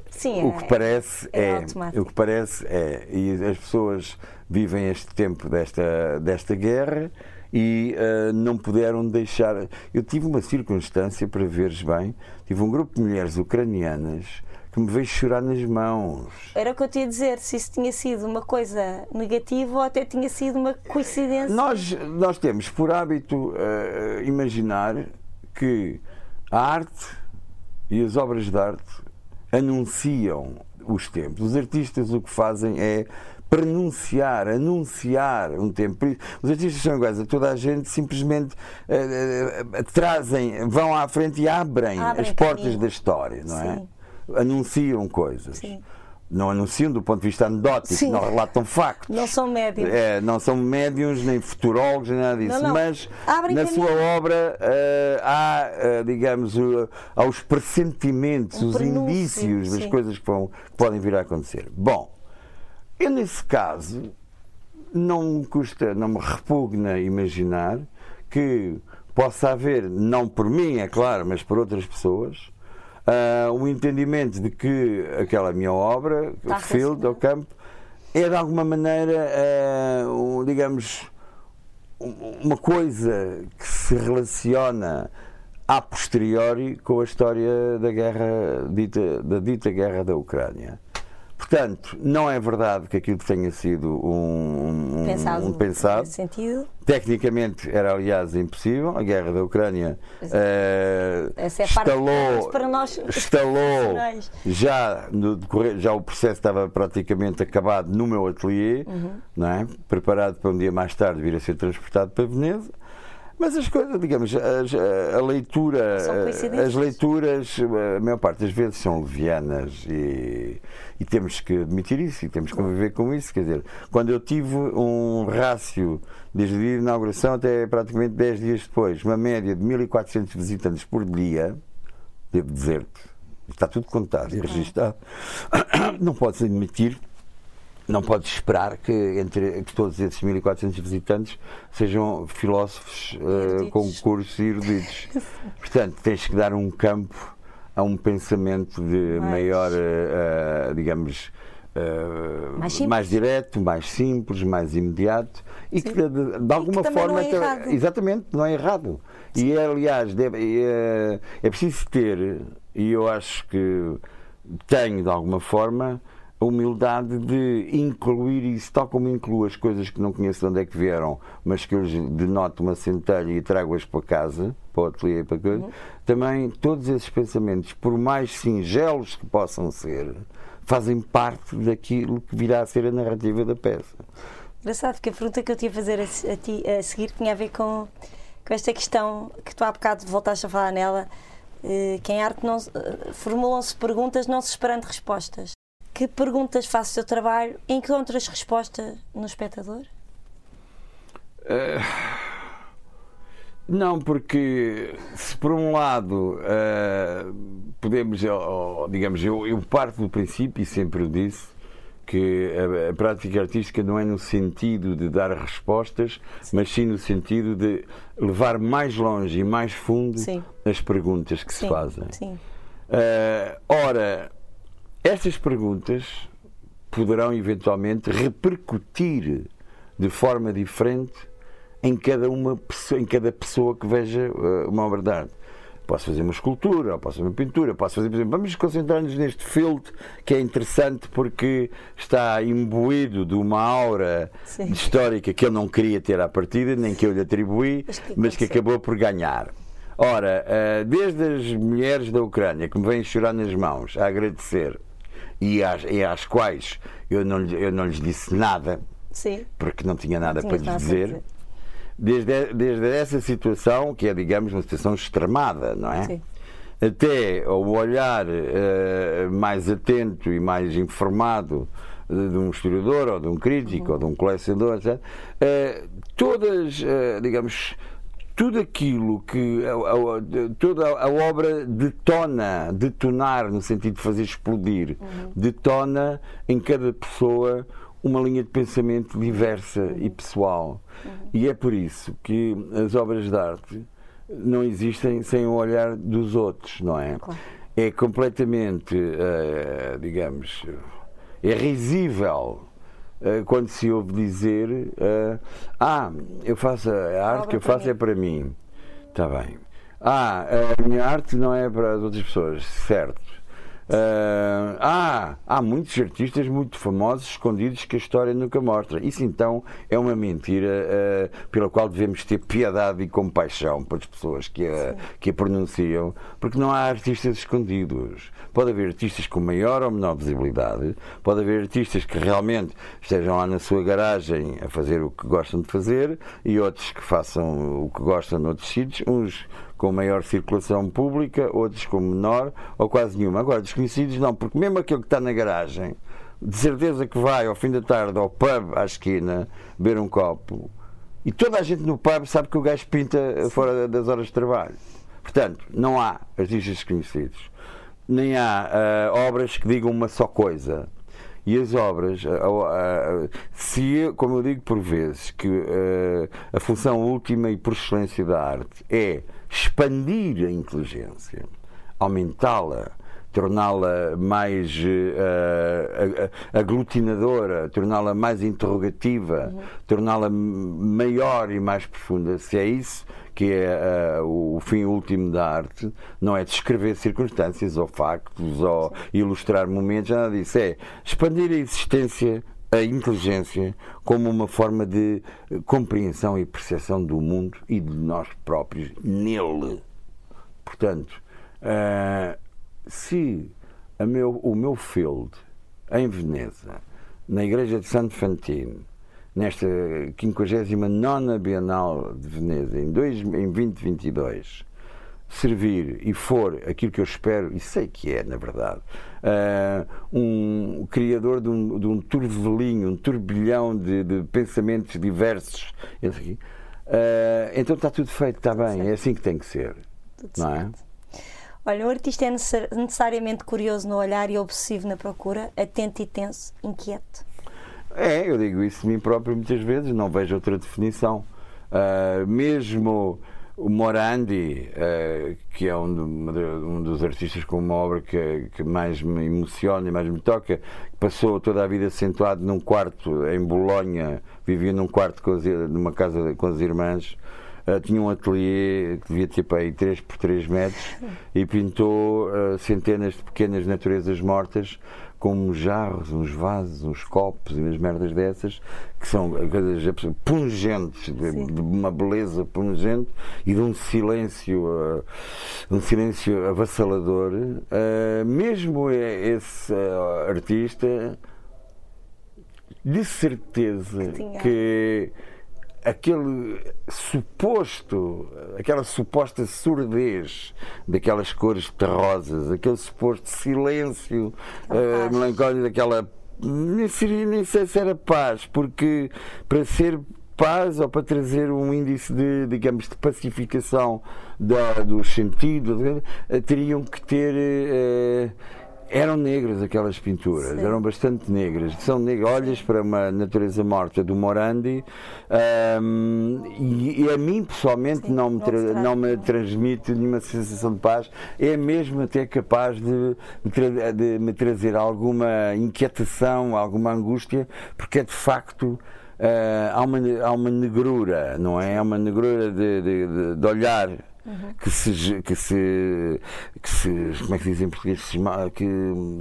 [0.09, 4.17] Sim, o que é, parece é, é o que parece é e as pessoas
[4.49, 7.09] vivem este tempo desta desta guerra
[7.53, 9.67] e uh, não puderam deixar.
[9.93, 12.13] Eu tive uma circunstância para veres bem,
[12.45, 16.27] tive um grupo de mulheres ucranianas que me veio chorar nas mãos.
[16.55, 19.81] Era o que eu tinha a dizer, se isso tinha sido uma coisa negativa ou
[19.81, 21.53] até tinha sido uma coincidência.
[21.53, 24.95] Nós, nós temos por hábito uh, imaginar
[25.53, 25.99] que
[26.49, 27.07] A arte
[27.89, 29.01] e as obras de arte
[29.51, 30.55] anunciam
[30.85, 31.41] os tempos.
[31.41, 33.05] Os artistas o que fazem é
[33.49, 36.05] pronunciar, anunciar um tempo.
[36.41, 38.55] Os artistas são iguais a toda a gente, simplesmente
[38.87, 42.79] uh, uh, trazem, vão à frente e abrem, abrem as portas caminho.
[42.79, 43.75] da história, não é?
[43.75, 43.81] Sim.
[43.81, 43.90] é?
[44.35, 45.57] Anunciam coisas.
[45.57, 45.81] Sim
[46.31, 48.09] não anunciam do ponto de vista anedótico, Sim.
[48.09, 49.13] não relatam factos.
[49.13, 49.93] Não são médiums.
[49.93, 52.55] É, não são médiums, nem futurólogos, nem nada disso.
[52.55, 52.73] Não, não.
[52.73, 53.85] Mas Abrem na caminho.
[53.85, 60.17] sua obra uh, há, uh, digamos, uh, há os pressentimentos, um os indícios das coisas
[60.17, 61.69] que, vão, que podem vir a acontecer.
[61.75, 62.17] Bom,
[62.97, 64.01] eu nesse caso
[64.93, 67.79] não me custa, não me repugna imaginar
[68.29, 68.77] que
[69.13, 72.49] possa haver, não por mim, é claro, mas por outras pessoas,
[73.07, 77.47] uh, um entendimento de que aquela minha obra, o field, o campo,
[78.13, 79.29] é de alguma maneira,
[80.05, 81.09] uh, um, digamos,
[81.99, 85.09] uma coisa que se relaciona
[85.67, 90.79] a posteriori com a história da guerra dita, da dita guerra da Ucrânia.
[91.51, 95.45] Portanto, não é verdade que aquilo tenha sido um, um pensado.
[95.45, 96.07] Um pensado.
[96.07, 96.65] sentido.
[96.85, 98.97] Tecnicamente era, aliás, impossível.
[98.97, 103.97] A guerra da Ucrânia uh, Essa é estalou, para nós, estalou
[104.45, 105.37] já, no,
[105.77, 109.11] já o processo estava praticamente acabado no meu ateliê, uhum.
[109.35, 109.67] não é?
[109.89, 112.71] preparado para um dia mais tarde vir a ser transportado para Veneza.
[113.41, 114.71] Mas as coisas, digamos, as,
[115.15, 115.97] a leitura,
[116.63, 117.57] as leituras,
[117.97, 120.61] a maior parte das vezes são levianas e,
[121.01, 123.33] e, temos que admitir isso e temos que conviver com isso.
[123.33, 126.01] Quer dizer, quando eu tive um rácio
[126.33, 130.83] desde o dia de inauguração até praticamente 10 dias depois, uma média de 1400 visitantes
[130.83, 131.57] por dia,
[132.31, 133.01] devo dizer-te,
[133.49, 134.95] está tudo contado e registado,
[135.99, 136.99] não pode-se admitir
[137.87, 141.37] não pode esperar que entre que todos esses 1400 visitantes
[141.71, 145.09] sejam filósofos uh, com cursos eruditos.
[145.59, 147.35] Portanto, tens que dar um campo
[147.75, 151.31] a um pensamento de maior, uh, uh, digamos,
[152.57, 155.41] mais, mais, direto, mais simples, mais imediato
[155.71, 155.87] e Sim.
[155.87, 157.13] que de, de alguma forma.
[157.13, 158.99] Não é exatamente, não é errado.
[159.33, 159.47] Sim.
[159.47, 162.41] E aliás, deve, é, é preciso ter,
[162.75, 163.97] e eu acho que
[164.67, 166.01] tenho de alguma forma
[166.41, 170.59] a humildade de incluir isso, tal como incluo as coisas que não conheço de onde
[170.61, 174.85] é que vieram, mas que eu denoto uma centelha e trago-as para casa, para o
[174.87, 175.71] ateliê para coisa, uhum.
[176.03, 180.15] também todos esses pensamentos, por mais singelos que possam ser,
[180.65, 183.95] fazem parte daquilo que virá a ser a narrativa da peça.
[184.61, 187.33] Engraçado, que a pergunta que eu tinha a fazer a, a, ti, a seguir tinha
[187.33, 187.87] a ver com,
[188.43, 191.07] com esta questão que tu há bocado voltaste a falar nela,
[191.63, 195.51] eh, que em arte eh, formulam-se perguntas não se esperando respostas
[196.01, 199.83] que perguntas faz o seu trabalho encontras resposta no espectador?
[201.41, 201.79] Uh,
[203.69, 207.35] não, porque se por um lado uh,
[207.79, 208.19] podemos,
[208.89, 211.49] digamos, eu, eu parto do princípio e sempre o disse
[212.07, 216.55] que a, a, prática artística não é no sentido de dar respostas, sim.
[216.55, 217.85] mas sim no sentido de
[218.17, 220.43] levar mais longe e mais fundo sim.
[220.65, 221.67] as perguntas que sim.
[221.67, 222.05] se fazem.
[222.89, 224.31] Uh, ora,
[225.03, 226.29] estas perguntas
[226.91, 229.47] poderão eventualmente repercutir
[229.97, 231.13] de forma diferente
[231.81, 232.59] em cada, uma,
[232.95, 235.33] em cada pessoa que veja uh, uma obra de arte.
[235.87, 239.43] Posso fazer uma escultura, posso fazer uma pintura, posso fazer, por exemplo, vamos concentrar-nos neste
[239.43, 239.93] filtro
[240.23, 244.71] que é interessante porque está imbuído de uma aura Sim.
[244.71, 248.13] histórica que eu não queria ter à partida, nem que eu lhe atribuí, mas que,
[248.19, 249.51] mas que acabou por ganhar.
[249.97, 254.79] Ora, uh, desde as mulheres da Ucrânia que me vêm chorar nas mãos a agradecer
[255.41, 256.79] e às, e às quais
[257.09, 258.79] eu não, eu não lhes disse nada,
[259.11, 259.43] Sim.
[259.57, 261.07] porque não tinha nada não para lhes dizer.
[261.07, 261.23] dizer.
[261.97, 266.03] Desde, desde essa situação, que é, digamos, uma situação extremada, não é?
[266.03, 266.21] Sim.
[266.79, 271.67] Até o olhar uh, mais atento e mais informado
[272.09, 273.93] de um historiador ou de um crítico uhum.
[273.93, 274.95] ou de um colecionador, etc.
[274.95, 277.75] Uh, todas, uh, digamos,
[278.41, 284.97] tudo aquilo que a, a, toda a obra detona, detonar no sentido de fazer explodir,
[284.99, 285.31] uhum.
[285.35, 286.19] detona
[286.49, 287.67] em cada pessoa
[288.03, 289.97] uma linha de pensamento diversa uhum.
[289.99, 290.81] e pessoal.
[291.05, 291.11] Uhum.
[291.35, 293.85] E é por isso que as obras de arte
[294.27, 297.19] não existem sem o olhar dos outros, não é?
[297.19, 297.39] Claro.
[297.77, 300.65] É completamente, uh, digamos,
[301.43, 302.70] é risível
[303.45, 305.39] quando se ouve dizer uh,
[305.79, 306.11] ah,
[306.43, 308.55] eu faço a arte que eu faço é para mim.
[309.09, 309.59] Está bem.
[309.99, 310.45] Ah,
[310.77, 313.21] a minha arte não é para as outras pessoas, certo.
[315.21, 319.05] Há, há muitos artistas muito famosos escondidos que a história nunca mostra.
[319.05, 324.05] Isso então é uma mentira uh, pela qual devemos ter piedade e compaixão para as
[324.07, 328.31] pessoas que a, que a pronunciam, porque não há artistas escondidos.
[328.51, 333.45] Pode haver artistas com maior ou menor visibilidade, pode haver artistas que realmente estejam lá
[333.45, 337.91] na sua garagem a fazer o que gostam de fazer e outros que façam o
[337.91, 339.47] que gostam noutros sítios, uns
[339.81, 343.39] com maior circulação pública, outros com menor ou quase nenhuma.
[343.39, 345.95] Agora, desconhecidos não, porque mesmo aquele que está na garagem,
[346.39, 349.47] de certeza que vai ao fim da tarde ao pub à esquina
[349.79, 350.69] beber um copo
[351.25, 353.17] e toda a gente no pub sabe que o gajo pinta
[353.49, 354.75] fora das horas de trabalho.
[355.23, 357.49] Portanto, não há artistas desconhecidos,
[358.07, 358.69] nem há
[359.15, 360.87] uh, obras que digam uma só coisa.
[361.43, 362.21] E as obras,
[363.51, 365.49] se, como eu digo por vezes, que
[366.53, 371.43] a função última e por excelência da arte é expandir a inteligência,
[371.99, 372.91] aumentá-la,
[373.33, 379.61] torná-la mais uh, aglutinadora, torná-la mais interrogativa, uhum.
[379.87, 382.37] torná-la maior e mais profunda.
[382.37, 387.77] Se é isso que é uh, o fim último da arte, não é descrever circunstâncias
[387.77, 390.57] ou factos ou ilustrar momentos, nada disso.
[390.57, 392.43] É expandir a existência
[392.73, 395.21] a inteligência como uma forma de
[395.65, 399.83] compreensão e percepção do mundo e de nós próprios nele.
[400.63, 401.21] Portanto,
[401.61, 402.39] uh,
[402.87, 403.51] se
[403.99, 405.31] meu, o meu field
[405.91, 406.81] em Veneza,
[407.27, 408.85] na igreja de Santo Fantino,
[409.35, 409.67] nesta
[410.17, 414.65] 59 Bienal de Veneza, em, dois, em 2022,
[415.27, 418.79] servir e for aquilo que eu espero, e sei que é, na verdade,
[419.23, 426.09] uh, um criador de um, de um turvelinho, um turbilhão de, de pensamentos diversos, uh,
[427.55, 428.89] então está tudo feito, está bem, certo.
[428.89, 429.75] é assim que tem que ser.
[430.17, 430.59] Tudo não é?
[430.59, 430.79] certo.
[430.87, 430.91] é?
[431.63, 436.53] Olha, um artista é necessariamente curioso no olhar e obsessivo na procura, atento e tenso,
[436.63, 437.23] inquieto.
[437.95, 441.23] É, eu digo isso de mim próprio muitas vezes, não vejo outra definição.
[441.71, 443.19] Uh, mesmo
[443.61, 449.03] o Morandi, uh, que é um, um, dos artistas com uma obra que, que, mais
[449.03, 450.59] me emociona e mais me toca,
[450.99, 456.33] passou toda a vida acentuado num quarto em Bolonha, vivia num quarto as, numa casa
[456.35, 457.15] com as irmãs.
[457.67, 460.95] Uh, tinha um ateliê que devia ter para aí 3 por 3 metros
[461.35, 464.79] e pintou uh, centenas de pequenas naturezas mortas
[465.21, 468.59] com uns jarros, uns vasos, uns copos e umas merdas dessas,
[468.99, 469.83] que são coisas
[470.25, 473.07] pungentes, de, de, uma beleza pungente
[473.45, 475.03] e de um silêncio, uh,
[475.69, 477.33] um silêncio avassalador.
[477.33, 481.19] Uh, mesmo esse uh, artista,
[482.83, 485.11] de certeza que, que
[485.83, 486.59] aquele
[486.89, 490.53] suposto, aquela suposta surdez
[490.87, 494.33] daquelas cores terrosas, aquele suposto silêncio
[494.69, 496.09] uh, melancólico daquela.
[496.43, 499.09] Nem, seria, nem sei se era paz, porque
[499.47, 499.99] para ser
[500.35, 504.01] paz ou para trazer um índice de, digamos, de pacificação
[504.39, 507.33] da, dos sentidos, eh, teriam que ter.
[507.33, 508.60] Uh,
[508.91, 510.65] eram negras aquelas pinturas, Sim.
[510.65, 511.73] eram bastante negras.
[511.79, 514.83] São negras, olhas para uma natureza morta do Morandi
[515.81, 520.73] um, e, e, a mim pessoalmente Sim, não, me tra não me transmite nenhuma sensação
[520.73, 521.09] de paz.
[521.39, 523.15] É mesmo até capaz de,
[523.45, 528.77] de, de me trazer alguma inquietação, alguma angústia, porque é de facto.
[529.21, 531.77] Uh, há, uma, há uma negrura, não é?
[531.77, 533.87] Há uma negrura de, de, de olhar
[534.25, 534.53] Uhum.
[534.53, 536.21] Que, se, que, se,
[536.61, 536.89] que se.
[537.23, 538.11] Como é que se diz em português?
[538.53, 538.65] Que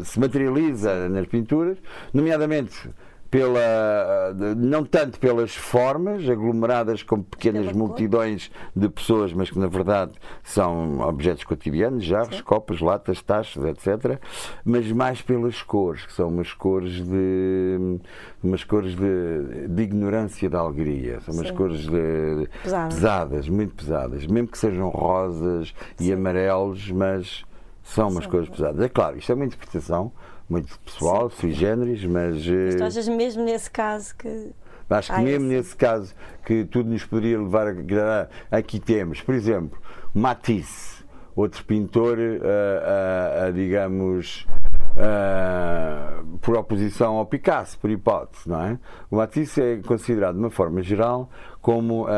[0.05, 1.78] se materializa nas pinturas,
[2.12, 2.90] nomeadamente
[3.30, 10.12] pela, não tanto pelas formas, aglomeradas como pequenas multidões de pessoas, mas que na verdade
[10.42, 12.42] são objetos cotidianos, jarros, Sim.
[12.42, 14.18] copos, latas, taças, etc.,
[14.64, 18.00] mas mais pelas cores, que são umas cores de
[18.42, 21.54] umas cores de, de ignorância da alegria, são umas Sim.
[21.54, 22.48] cores de,
[22.88, 26.08] pesadas, muito pesadas, mesmo que sejam rosas Sim.
[26.08, 27.44] e amarelos, mas
[27.84, 28.80] são umas cores pesadas.
[28.80, 30.12] É claro, isto é uma interpretação
[30.51, 31.36] muito pessoal, Sim.
[31.36, 32.34] sui generis, mas.
[32.34, 34.51] Mas tu eh, achas mesmo nesse caso que.
[34.90, 36.12] Acho que mesmo nesse caso
[36.44, 38.57] que tudo nos poderia levar a.
[38.57, 39.80] Aqui temos, por exemplo,
[40.12, 41.05] Matisse,
[41.36, 44.46] outro pintor, a, a, a digamos.
[46.41, 48.79] por oposição ao Picasso, por hipótese, não é?
[49.08, 51.30] O Matisse é considerado, de uma forma geral,
[51.62, 52.08] como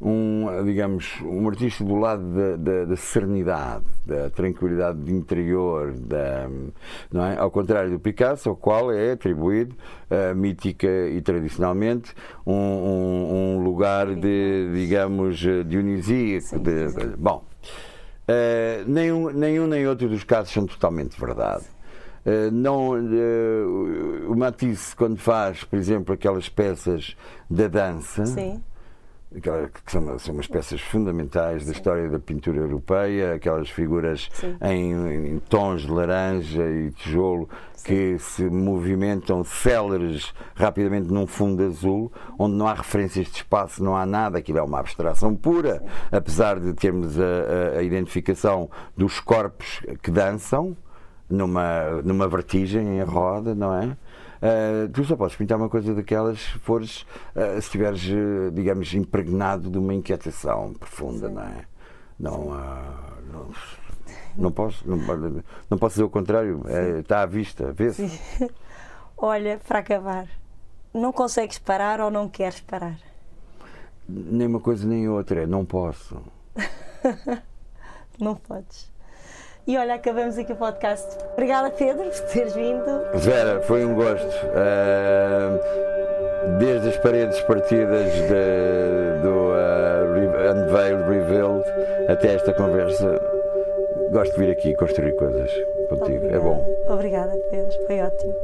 [0.00, 6.48] um, digamos, um artista do lado da, da, da, serenidade, da tranquilidade de interior, da,
[7.12, 7.36] não é?
[7.36, 9.74] ao contrário do Picasso, ao qual é atribuído,
[10.10, 12.14] uh, mítica e tradicionalmente,
[12.46, 16.58] um, um, um lugar de, digamos, dionisíaco.
[16.58, 17.44] De, bom,
[18.28, 21.64] Uh, nenhum, nenhum nem outro dos casos são totalmente verdade.
[22.26, 27.16] Uh, não, uh, o Matisse, quando faz, por exemplo, aquelas peças
[27.48, 28.62] da dança, Sim.
[29.36, 34.28] Aquela, que são, são umas peças fundamentais da história da pintura europeia, aquelas figuras
[34.62, 34.92] em,
[35.34, 37.86] em, tons de laranja e tijolo Sim.
[37.86, 43.96] que se movimentam céleres rapidamente num fundo azul, onde não há referências de espaço, não
[43.96, 49.20] há nada, aquilo é uma abstração pura, apesar de termos a, a, a identificação dos
[49.20, 50.76] corpos que dançam
[51.28, 53.96] numa, numa vertigem em roda, não é?
[54.38, 57.02] Uh, tu só podes pintar uma coisa daquelas se fores,
[57.34, 61.34] uh, se estiveres, uh, digamos, impregnado de uma inquietação profunda, Sim.
[61.34, 61.64] não é?
[62.20, 62.44] Não,
[63.32, 63.50] não,
[64.36, 64.96] não, posso, não,
[65.70, 68.10] não posso dizer o contrário, é, está à vista, vê-se.
[69.16, 70.28] Olha, para acabar,
[70.92, 72.98] não consegues parar ou não queres parar?
[74.08, 76.20] Nem uma coisa nem outra, é não posso.
[78.18, 78.90] não podes.
[79.68, 81.06] E olha, acabamos aqui o podcast.
[81.34, 83.04] Obrigada, Pedro, por teres vindo.
[83.12, 84.26] Vera, foi um gosto.
[84.46, 85.60] Uh,
[86.58, 90.08] desde as paredes partidas de, do uh,
[90.54, 91.64] Unveiled, Revealed,
[92.08, 93.20] até esta conversa,
[94.10, 95.52] gosto de vir aqui construir coisas
[95.90, 96.16] contigo.
[96.16, 96.34] Obrigada.
[96.34, 96.64] É bom.
[96.88, 97.86] Obrigada, Pedro.
[97.86, 98.34] Foi ótimo.